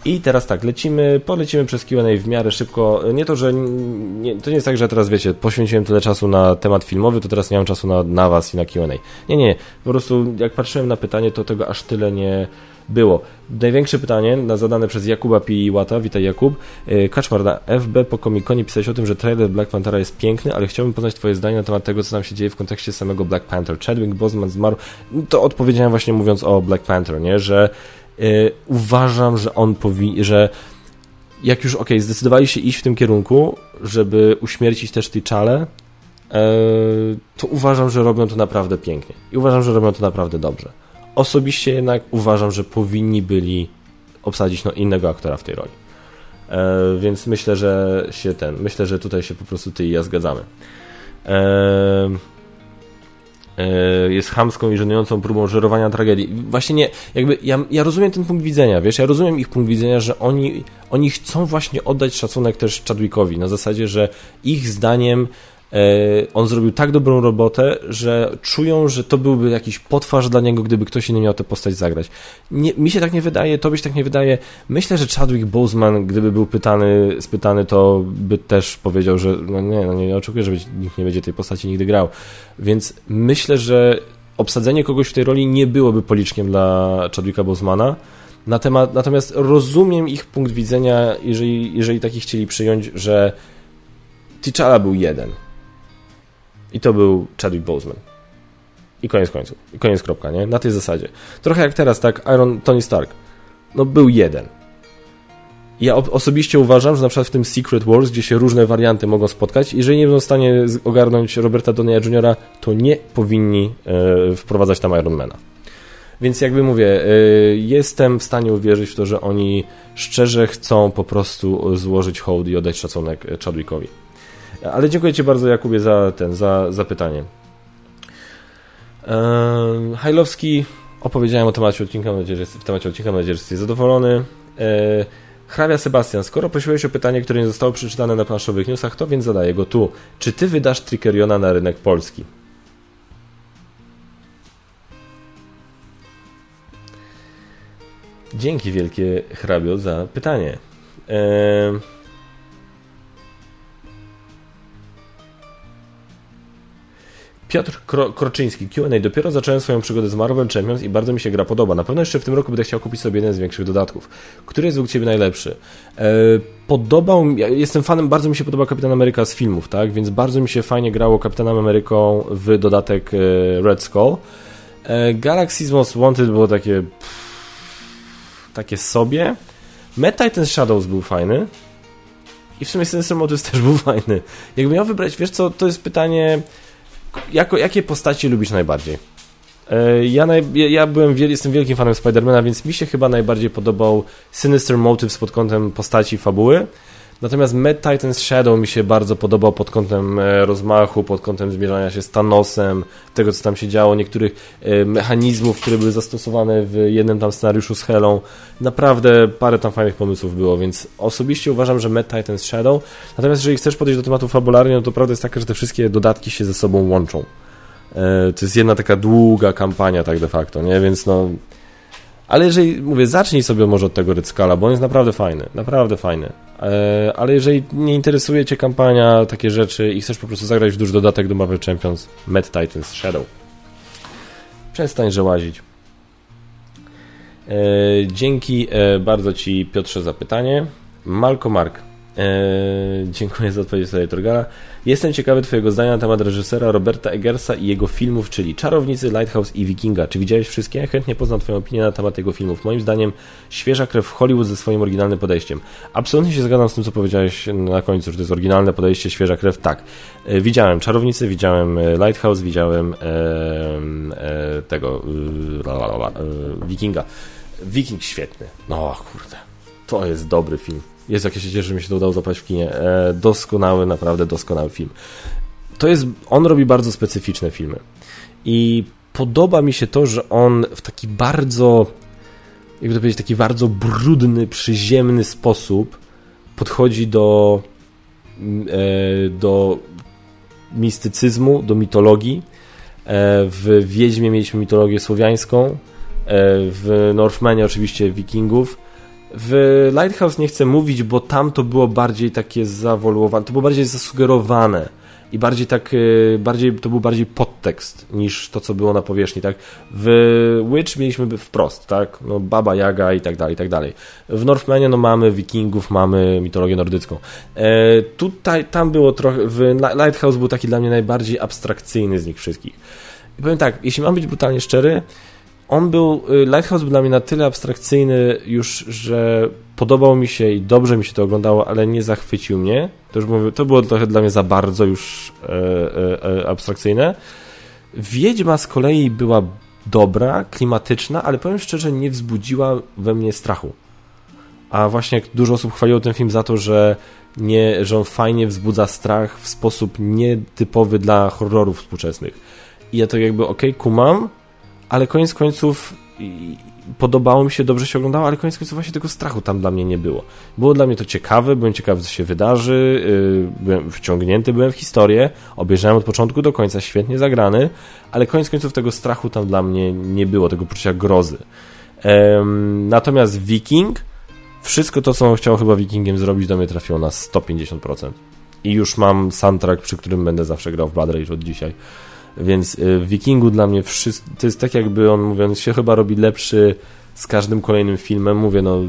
[0.05, 3.03] I teraz tak, lecimy, polecimy przez Q&A w miarę szybko.
[3.14, 6.55] Nie to, że nie, to nie jest tak, że teraz wiecie, poświęciłem tyle czasu na
[6.55, 8.86] temat filmowy, to teraz nie mam czasu na, na was i na Q&A.
[9.28, 12.49] Nie, nie, po prostu jak patrzyłem na pytanie, to tego aż tyle nie
[12.89, 13.20] było.
[13.61, 16.55] Największe pytanie zadane przez Jakuba Piłata, witaj Jakub.
[16.86, 20.55] E, Kaczmar na FB po Comic-Conie pisałeś o tym, że trailer Black Panthera jest piękny,
[20.55, 23.24] ale chciałbym poznać twoje zdanie na temat tego, co tam się dzieje w kontekście samego
[23.24, 23.78] Black Panther.
[23.78, 24.76] Chadwick Boseman zmarł,
[25.12, 27.70] no to odpowiedziałem właśnie mówiąc o Black Panther, nie, że
[28.18, 30.49] yy, uważam, że on powinien, że
[31.43, 36.39] jak już, ok, zdecydowali się iść w tym kierunku, żeby uśmiercić też T'Challę, yy,
[37.36, 39.14] to uważam, że robią to naprawdę pięknie.
[39.32, 40.68] I uważam, że robią to naprawdę dobrze.
[41.18, 43.68] Osobiście jednak uważam, że powinni byli
[44.22, 45.70] obsadzić no, innego aktora w tej roli.
[46.48, 50.02] E, więc myślę, że się ten, myślę, że tutaj się po prostu ty i ja
[50.02, 50.40] zgadzamy.
[51.26, 52.10] E,
[53.58, 53.68] e,
[54.12, 56.28] jest chamską i żenującą próbą żerowania tragedii.
[56.50, 60.00] Właśnie nie, jakby ja, ja rozumiem ten punkt widzenia, wiesz, ja rozumiem ich punkt widzenia,
[60.00, 64.08] że oni, oni chcą właśnie oddać szacunek też Chadwickowi, na zasadzie, że
[64.44, 65.28] ich zdaniem
[66.34, 70.84] on zrobił tak dobrą robotę, że czują, że to byłby jakiś potwarz dla niego, gdyby
[70.84, 72.10] ktoś inny miał tę postać zagrać.
[72.50, 74.38] Nie, mi się tak nie wydaje, tobie się tak nie wydaje.
[74.68, 79.86] Myślę, że Chadwick Boseman, gdyby był pytany, spytany, to by też powiedział, że no nie,
[79.86, 82.08] no nie oczekuję, że nikt nie będzie tej postaci nigdy grał.
[82.58, 84.00] Więc myślę, że
[84.36, 87.96] obsadzenie kogoś w tej roli nie byłoby policzkiem dla Chadwicka Bosemana.
[88.46, 93.32] Na temat, natomiast rozumiem ich punkt widzenia, jeżeli, jeżeli taki chcieli przyjąć, że
[94.42, 95.30] T'Challa był jeden
[96.72, 97.96] i to był Chadwick Boseman.
[99.02, 99.58] I koniec końców.
[99.74, 100.46] I koniec kropka, nie?
[100.46, 101.08] Na tej zasadzie.
[101.42, 102.22] Trochę jak teraz, tak?
[102.34, 103.10] Iron Tony Stark.
[103.74, 104.46] No był jeden.
[105.80, 109.28] Ja osobiście uważam, że na przykład w tym Secret Wars, gdzie się różne warianty mogą
[109.28, 113.74] spotkać, jeżeli nie będą w stanie ogarnąć Roberta Downey'a Jr., to nie powinni
[114.30, 115.36] e, wprowadzać tam Ironmana.
[116.20, 119.64] Więc jakby mówię, y, jestem w stanie uwierzyć w to, że oni
[119.94, 123.88] szczerze chcą po prostu złożyć hołd i oddać szacunek Chadwickowi.
[124.72, 127.24] Ale dziękuję Ci bardzo, Jakubie, za ten, za, za pytanie.
[129.96, 130.64] Hajlowski,
[131.00, 134.24] opowiedziałem o temacie odcinka, mam nadzieję, że, w temacie odcinka, mam nadzieję, że jesteś zadowolony.
[134.59, 135.06] E,
[135.46, 139.24] Hrabia Sebastian, skoro prosiłeś o pytanie, które nie zostało przeczytane na planszowych newsach, to więc
[139.24, 139.92] zadaję go tu.
[140.18, 142.24] Czy ty wydasz Trickeriona na rynek polski?
[148.34, 150.59] Dzięki wielkie, hrabio, za pytanie.
[151.09, 151.97] Eee...
[157.49, 159.01] Piotr Kro Kroczyński, Q&A.
[159.01, 161.74] Dopiero zacząłem swoją przygodę z Marvel Champions i bardzo mi się gra podoba.
[161.74, 164.09] Na pewno jeszcze w tym roku będę chciał kupić sobie jeden z większych dodatków.
[164.46, 165.57] Który jest według Ciebie najlepszy?
[165.99, 166.05] E,
[166.66, 169.92] podobał mi, ja jestem fanem, bardzo mi się podoba Kapitan Ameryka z filmów, tak?
[169.92, 173.18] Więc bardzo mi się fajnie grało Kapitanem Ameryką w dodatek e,
[173.62, 174.16] Red Skull.
[174.84, 176.82] E, Galaxy's Most Wanted było takie...
[177.01, 177.28] Pff,
[178.55, 179.36] takie sobie.
[179.96, 181.46] Meta Titans Shadows był fajny.
[182.61, 184.20] I w sumie Sinister Motives też był fajny.
[184.57, 186.42] Jakbym miał wybrać, wiesz co, to jest pytanie
[187.32, 188.98] jako, jakie postaci lubisz najbardziej?
[189.70, 194.04] E, ja, naj, ja byłem jestem wielkim fanem Spidermana, więc mi się chyba najbardziej podobał
[194.32, 196.66] Sinister Motives pod kątem postaci fabuły.
[197.22, 201.90] Natomiast Mad Titans Shadow mi się bardzo podobał pod kątem e, rozmachu, pod kątem zmierzania
[201.90, 206.74] się z Thanosem, tego co tam się działo, niektórych e, mechanizmów, które były zastosowane w
[206.74, 208.20] jednym tam scenariuszu z Helą.
[208.60, 212.82] Naprawdę parę tam fajnych pomysłów było, więc osobiście uważam, że Mad Titans Shadow.
[213.18, 215.88] Natomiast jeżeli chcesz podejść do tematu fabularnie, no to prawda jest taka, że te wszystkie
[215.88, 217.18] dodatki się ze sobą łączą.
[217.94, 220.80] E, to jest jedna taka długa kampania tak de facto, nie?
[220.80, 221.28] Więc no
[222.28, 225.96] ale jeżeli, mówię, zacznij sobie może od tego Ryckala, bo on jest naprawdę fajny, naprawdę
[225.96, 226.32] fajny.
[226.62, 230.76] E, ale jeżeli nie interesuje Cię kampania, takie rzeczy i chcesz po prostu zagrać w
[230.76, 233.26] duży dodatek do Marvel Champions, Mad Titans Shadow.
[234.72, 235.62] Przestań łazić.
[237.48, 237.52] E,
[238.06, 240.66] dzięki e, bardzo Ci Piotrze za pytanie.
[241.04, 241.88] Malko Mark.
[242.18, 244.44] Eee, dziękuję za odpowiedź Slayer Torgala.
[244.86, 249.56] Jestem ciekawy Twojego zdania na temat reżysera Roberta Eggersa i jego filmów, czyli Czarownicy, Lighthouse
[249.56, 250.06] i Wikinga.
[250.06, 250.86] Czy widziałeś wszystkie?
[250.86, 252.64] Chętnie poznam Twoją opinię na temat jego filmów.
[252.64, 253.12] Moim zdaniem
[253.50, 255.60] świeża krew w Hollywood ze swoim oryginalnym podejściem.
[255.92, 259.36] Absolutnie się zgadzam z tym, co powiedziałeś na końcu, że to jest oryginalne podejście, świeża
[259.36, 259.58] krew.
[259.58, 259.82] Tak.
[260.26, 262.96] E, widziałem Czarownicy, widziałem e, Lighthouse, widziałem e,
[264.56, 265.02] e, tego
[265.66, 267.04] e, Wikinga.
[267.62, 268.46] Wiking świetny.
[268.68, 269.36] No kurde.
[269.86, 270.80] To jest dobry film.
[271.09, 272.72] Jest jak ja się cieszę, że mi się to udało zapać w kinie.
[272.72, 274.90] E, doskonały, naprawdę doskonały film.
[275.78, 277.78] To jest, on robi bardzo specyficzne filmy.
[278.44, 281.86] I podoba mi się to, że on w taki bardzo,
[282.82, 285.98] jakby to powiedzieć, taki bardzo brudny, przyziemny sposób
[286.56, 287.62] podchodzi do,
[288.68, 289.78] e, do
[290.72, 292.42] mistycyzmu, do mitologii.
[293.04, 295.74] E, w Wiedźmie mieliśmy mitologię słowiańską, e,
[296.70, 298.78] w Northmanie oczywiście wikingów,
[299.35, 303.85] w Lighthouse nie chcę mówić, bo tam to było bardziej takie zawoluowane, to było bardziej
[303.85, 304.89] zasugerowane
[305.33, 305.95] i bardziej tak,
[306.35, 309.57] e, bardziej, to był bardziej podtekst niż to, co było na powierzchni, tak?
[309.91, 312.18] W Witch mieliśmy wprost, tak?
[312.20, 313.95] No, Baba Jaga i tak dalej, i tak dalej.
[314.29, 317.18] W Northmanie, no mamy wikingów, mamy mitologię nordycką.
[317.55, 319.61] E, tutaj, tam było trochę, w
[320.05, 322.74] Lighthouse był taki dla mnie najbardziej abstrakcyjny z nich wszystkich.
[323.39, 325.03] I powiem tak, jeśli mam być brutalnie szczery,
[325.68, 330.50] on był, y, Lighthouse był dla mnie na tyle abstrakcyjny już, że podobał mi się
[330.50, 332.88] i dobrze mi się to oglądało, ale nie zachwycił mnie.
[333.12, 337.14] To, już mówię, to było trochę dla mnie za bardzo już e, e, e, abstrakcyjne.
[337.94, 339.42] Wiedźma z kolei była
[339.86, 343.72] dobra, klimatyczna, ale powiem szczerze, nie wzbudziła we mnie strachu.
[344.70, 346.96] A właśnie dużo osób chwaliło ten film za to, że,
[347.36, 352.40] nie, że on fajnie wzbudza strach w sposób nietypowy dla horrorów współczesnych.
[352.92, 354.28] I ja to jakby, okej, okay, kumam,
[354.89, 355.95] ale koniec końców
[356.99, 359.84] podobało mi się, dobrze się oglądało, ale koniec końców właśnie tego strachu tam dla mnie
[359.84, 360.24] nie było.
[360.59, 363.03] Było dla mnie to ciekawe, byłem ciekawy, co się wydarzy,
[363.61, 367.70] y, byłem wciągnięty, byłem w historię, obejrzałem od początku do końca, świetnie zagrany,
[368.12, 371.39] ale koniec końców tego strachu tam dla mnie nie było, tego poczucia grozy.
[372.89, 374.01] Natomiast Viking,
[374.62, 378.11] wszystko to, co chciał chyba Wikingiem zrobić, do mnie trafiło na 150%.
[378.64, 381.75] I już mam soundtrack, przy którym będę zawsze grał w Blood Rage od dzisiaj.
[382.37, 385.95] Więc y, w Wikingu dla mnie wszystko, to jest tak jakby on, mówiąc, się chyba
[385.95, 386.75] robi lepszy
[387.14, 388.37] z każdym kolejnym filmem.
[388.37, 388.80] Mówię, no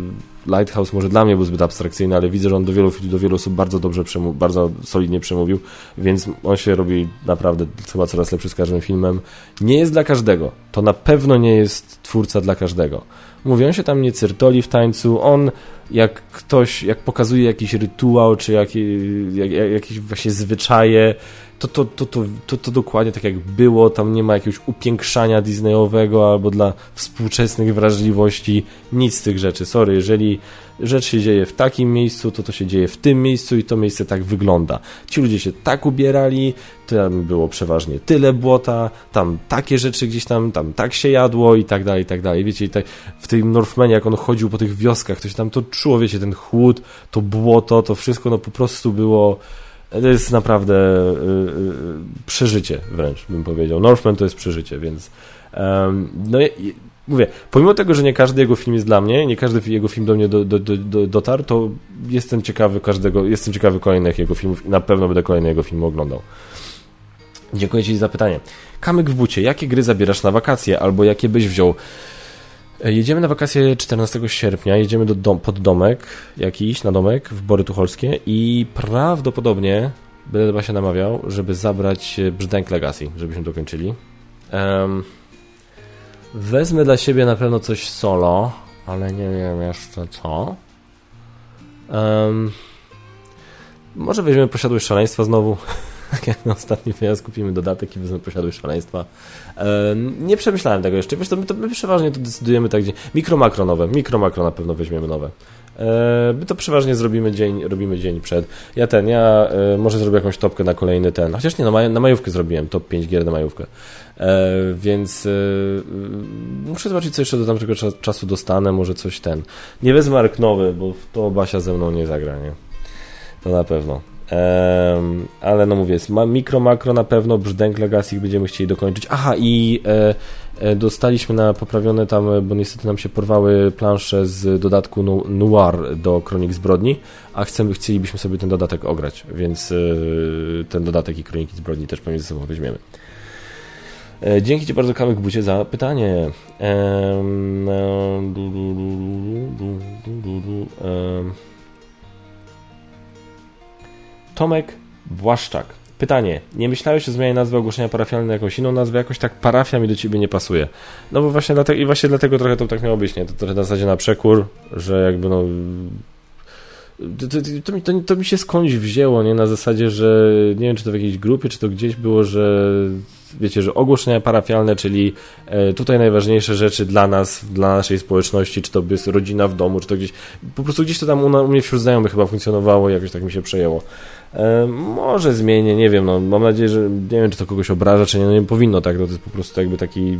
[0.48, 3.36] Lighthouse może dla mnie był zbyt abstrakcyjny, ale widzę, że on do wielu, do wielu
[3.36, 4.03] osób bardzo dobrze,
[4.34, 5.60] bardzo solidnie przemówił,
[5.98, 9.20] więc on się robi naprawdę chyba coraz lepszy z każdym filmem.
[9.61, 10.52] Nie jest dla każdego.
[10.72, 13.02] To na pewno nie jest twórca dla każdego.
[13.45, 15.52] Mówię, on się tam nie cyrtoli w tańcu, on
[15.91, 18.70] jak ktoś, jak pokazuje jakiś rytuał, czy jak,
[19.34, 21.16] jak, jakieś właśnie zwyczaje,
[21.60, 25.41] to to, to, to, to, to dokładnie tak jak było, tam nie ma jakiegoś upiększania
[25.41, 29.65] Disneyowego albo dla współczesnych wrażliwości, nic z tych rzeczy.
[29.65, 30.40] Sorry, jeżeli
[30.80, 33.77] rzecz się dzieje w takim miejscu, to to się dzieje w tym miejscu i to
[33.77, 34.80] miejsce tak wygląda.
[35.07, 36.53] Ci ludzie się tak ubierali,
[36.88, 41.65] tam było przeważnie tyle błota, tam takie rzeczy gdzieś tam, tam tak się jadło i
[41.65, 42.44] tak dalej, i tak dalej.
[42.44, 42.86] Wiecie, tak
[43.19, 46.19] w tym Northmanie, jak on chodził po tych wioskach, to się tam to czuło, wiecie,
[46.19, 46.81] ten chłód,
[47.11, 49.40] to błoto, to wszystko no po prostu było
[49.90, 53.80] to jest naprawdę y, y, przeżycie wręcz, bym powiedział.
[53.80, 55.11] Northman to jest przeżycie, więc
[56.30, 56.40] no
[57.07, 60.06] mówię, pomimo tego, że nie każdy jego film jest dla mnie, nie każdy jego film
[60.06, 61.70] do mnie do, do, do, dotarł, to
[62.10, 65.86] jestem ciekawy każdego, jestem ciekawy kolejnych jego filmów i na pewno będę kolejne jego filmy
[65.86, 66.22] oglądał.
[67.53, 68.40] Dziękuję Ci za pytanie.
[68.80, 71.76] Kamyk w bucie, jakie gry zabierasz na wakacje albo jakie byś wziął?
[72.84, 76.07] E, jedziemy na wakacje 14 sierpnia, jedziemy do dom, pod domek
[76.38, 79.91] jakiś, na domek w Bory Tucholskie i prawdopodobnie
[80.26, 83.93] będę chyba się namawiał, żeby zabrać Brzdęk Legacy, żebyśmy dokończyli.
[84.53, 85.03] Um,
[86.34, 88.51] wezmę dla siebie na pewno coś solo,
[88.85, 90.56] ale nie wiem jeszcze co.
[91.89, 92.51] Um,
[93.95, 95.57] może weźmiemy Posiadłość Szaleństwa znowu.
[96.11, 99.06] tak jak na ostatni wyjazd kupimy dodatek i wezmę posiadłość szaleństwa.
[100.19, 101.18] nie przemyślałem tego jeszcze.
[101.18, 103.88] Wiesz, to my, to my przeważnie to decydujemy tak, gdzie mikro, makro nowe.
[103.88, 105.30] Mikro, makro na pewno weźmiemy nowe.
[106.40, 108.48] my to przeważnie zrobimy dzień, robimy dzień przed.
[108.76, 111.34] Ja ten, ja może zrobię jakąś topkę na kolejny ten.
[111.34, 113.65] Chociaż nie, no, maj, na majówkę zrobiłem, top 5 gier na majówkę.
[114.76, 115.30] Więc e,
[116.65, 119.41] muszę zobaczyć, co jeszcze do tamtego czasu dostanę, może coś ten.
[119.84, 122.52] Nie wezmę Ark nowy, bo to Basia ze mną nie zagra, nie?
[123.44, 124.02] To na pewno
[125.41, 129.07] ale no mówię, jest mikro, makro na pewno, brzdęk Legacy będziemy chcieli dokończyć.
[129.10, 130.15] Aha, i e,
[130.60, 136.22] e, dostaliśmy na poprawione tam, bo niestety nam się porwały plansze z dodatku Noir do
[136.22, 136.99] Kronik Zbrodni,
[137.34, 139.76] a chcemy, chcielibyśmy sobie ten dodatek ograć, więc e,
[140.69, 142.77] ten dodatek i Kroniki Zbrodni też pewnie ze sobą weźmiemy.
[144.41, 146.31] Dzięki Ci bardzo, Kamyk Bucie, za pytanie.
[154.40, 154.74] Tomek
[155.06, 155.66] Błaszczak.
[155.98, 156.41] Pytanie.
[156.56, 158.98] Nie myślałeś o zmianie nazwy ogłoszenia parafialnej na jakąś inną nazwę?
[158.98, 160.68] Jakoś tak parafia mi do ciebie nie pasuje.
[161.11, 163.26] No bo właśnie dlatego, i właśnie dlatego trochę to tak miało być, nie?
[163.26, 165.44] To trochę na zasadzie na przekór, że jakby no...
[167.20, 169.34] To, to, to, to, to mi się skądś wzięło, nie?
[169.34, 172.74] Na zasadzie, że nie wiem, czy to w jakiejś grupie, czy to gdzieś było, że
[173.39, 175.14] wiecie, że ogłoszenia parafialne, czyli
[175.45, 179.80] e, tutaj najważniejsze rzeczy dla nas, dla naszej społeczności, czy to jest rodzina w domu,
[179.80, 180.14] czy to gdzieś,
[180.56, 183.41] po prostu gdzieś to tam u, mnie wśród znajomych chyba funkcjonowało, jakoś tak mi się
[183.41, 183.84] przejęło.
[184.34, 188.06] E, może zmienię, nie wiem, no, mam nadzieję, że nie wiem, czy to kogoś obraża,
[188.06, 190.18] czy nie, no, nie powinno tak, no, to jest po prostu jakby taki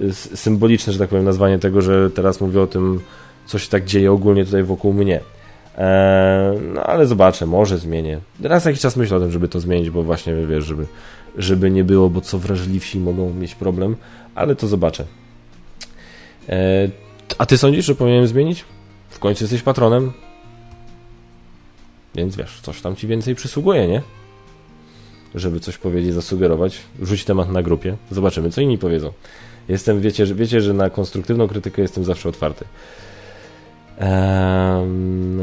[0.00, 3.00] e, symboliczne, że tak powiem, nazwanie tego, że teraz mówię o tym,
[3.46, 5.20] co się tak dzieje ogólnie tutaj wokół mnie.
[5.78, 8.20] Eee, no ale zobaczę, może zmienię.
[8.42, 10.86] Raz jakiś czas myślę o tym, żeby to zmienić, bo właśnie wiesz, żeby,
[11.38, 13.96] żeby nie było, bo co wrażliwsi mogą mieć problem,
[14.34, 15.04] ale to zobaczę.
[16.48, 16.90] Eee,
[17.38, 18.64] a ty sądzisz, że powinienem zmienić?
[19.10, 20.12] W końcu jesteś patronem,
[22.14, 24.02] więc wiesz, coś tam ci więcej przysługuje, nie?
[25.34, 29.12] Żeby coś powiedzieć, zasugerować, rzuć temat na grupie, zobaczymy, co inni powiedzą.
[29.68, 32.64] Jestem, wiecie, że, wiecie, że na konstruktywną krytykę jestem zawsze otwarty.
[34.00, 35.40] Um,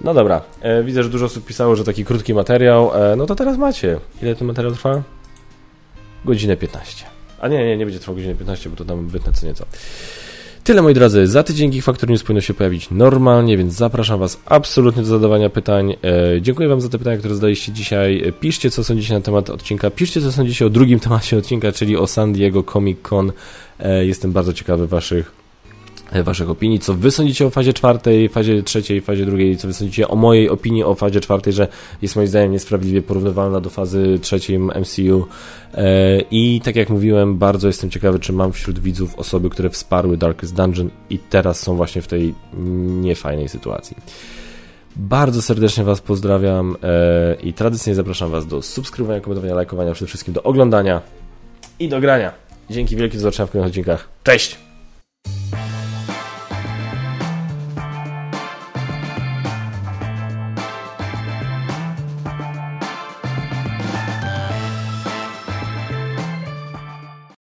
[0.00, 2.90] no dobra, e, widzę, że dużo osób pisało, że taki krótki materiał.
[3.12, 4.00] E, no to teraz macie.
[4.22, 5.02] Ile ten materiał trwa?
[6.24, 7.04] Godzinę 15.
[7.40, 9.66] A nie, nie, nie będzie trwał godzinę 15, bo to tam wytnę co nieco.
[10.64, 14.40] Tyle moi drodzy, za tydzień Geek Factor News powinno się pojawić normalnie, więc zapraszam Was
[14.46, 15.92] absolutnie do zadawania pytań.
[15.92, 15.96] E,
[16.40, 18.32] dziękuję Wam za te pytania, które zadaliście dzisiaj.
[18.40, 22.06] Piszcie co sądzicie na temat odcinka, piszcie co sądzicie o drugim temacie odcinka, czyli o
[22.06, 23.32] San Diego Comic Con.
[23.80, 25.35] E, jestem bardzo ciekawy Waszych E,
[26.12, 30.08] waszych opinii, co wy sądzicie o fazie czwartej, fazie trzeciej, fazie drugiej, co wy sądzicie
[30.08, 31.68] o mojej opinii o fazie czwartej, że
[32.02, 35.26] jest moim zdaniem niesprawiedliwie porównywalna do fazy trzeciej MCU
[35.74, 40.16] e, i tak jak mówiłem, bardzo jestem ciekawy, czy mam wśród widzów osoby, które wsparły
[40.16, 42.34] Darkest Dungeon i teraz są właśnie w tej
[43.00, 43.96] niefajnej sytuacji.
[44.96, 50.34] Bardzo serdecznie Was pozdrawiam e, i tradycyjnie zapraszam Was do subskrybowania, komentowania, lajkowania, przede wszystkim
[50.34, 51.00] do oglądania
[51.78, 52.32] i do grania.
[52.70, 54.08] Dzięki wielkie, do zobaczenia w kolejnych odcinkach.
[54.24, 54.58] Cześć!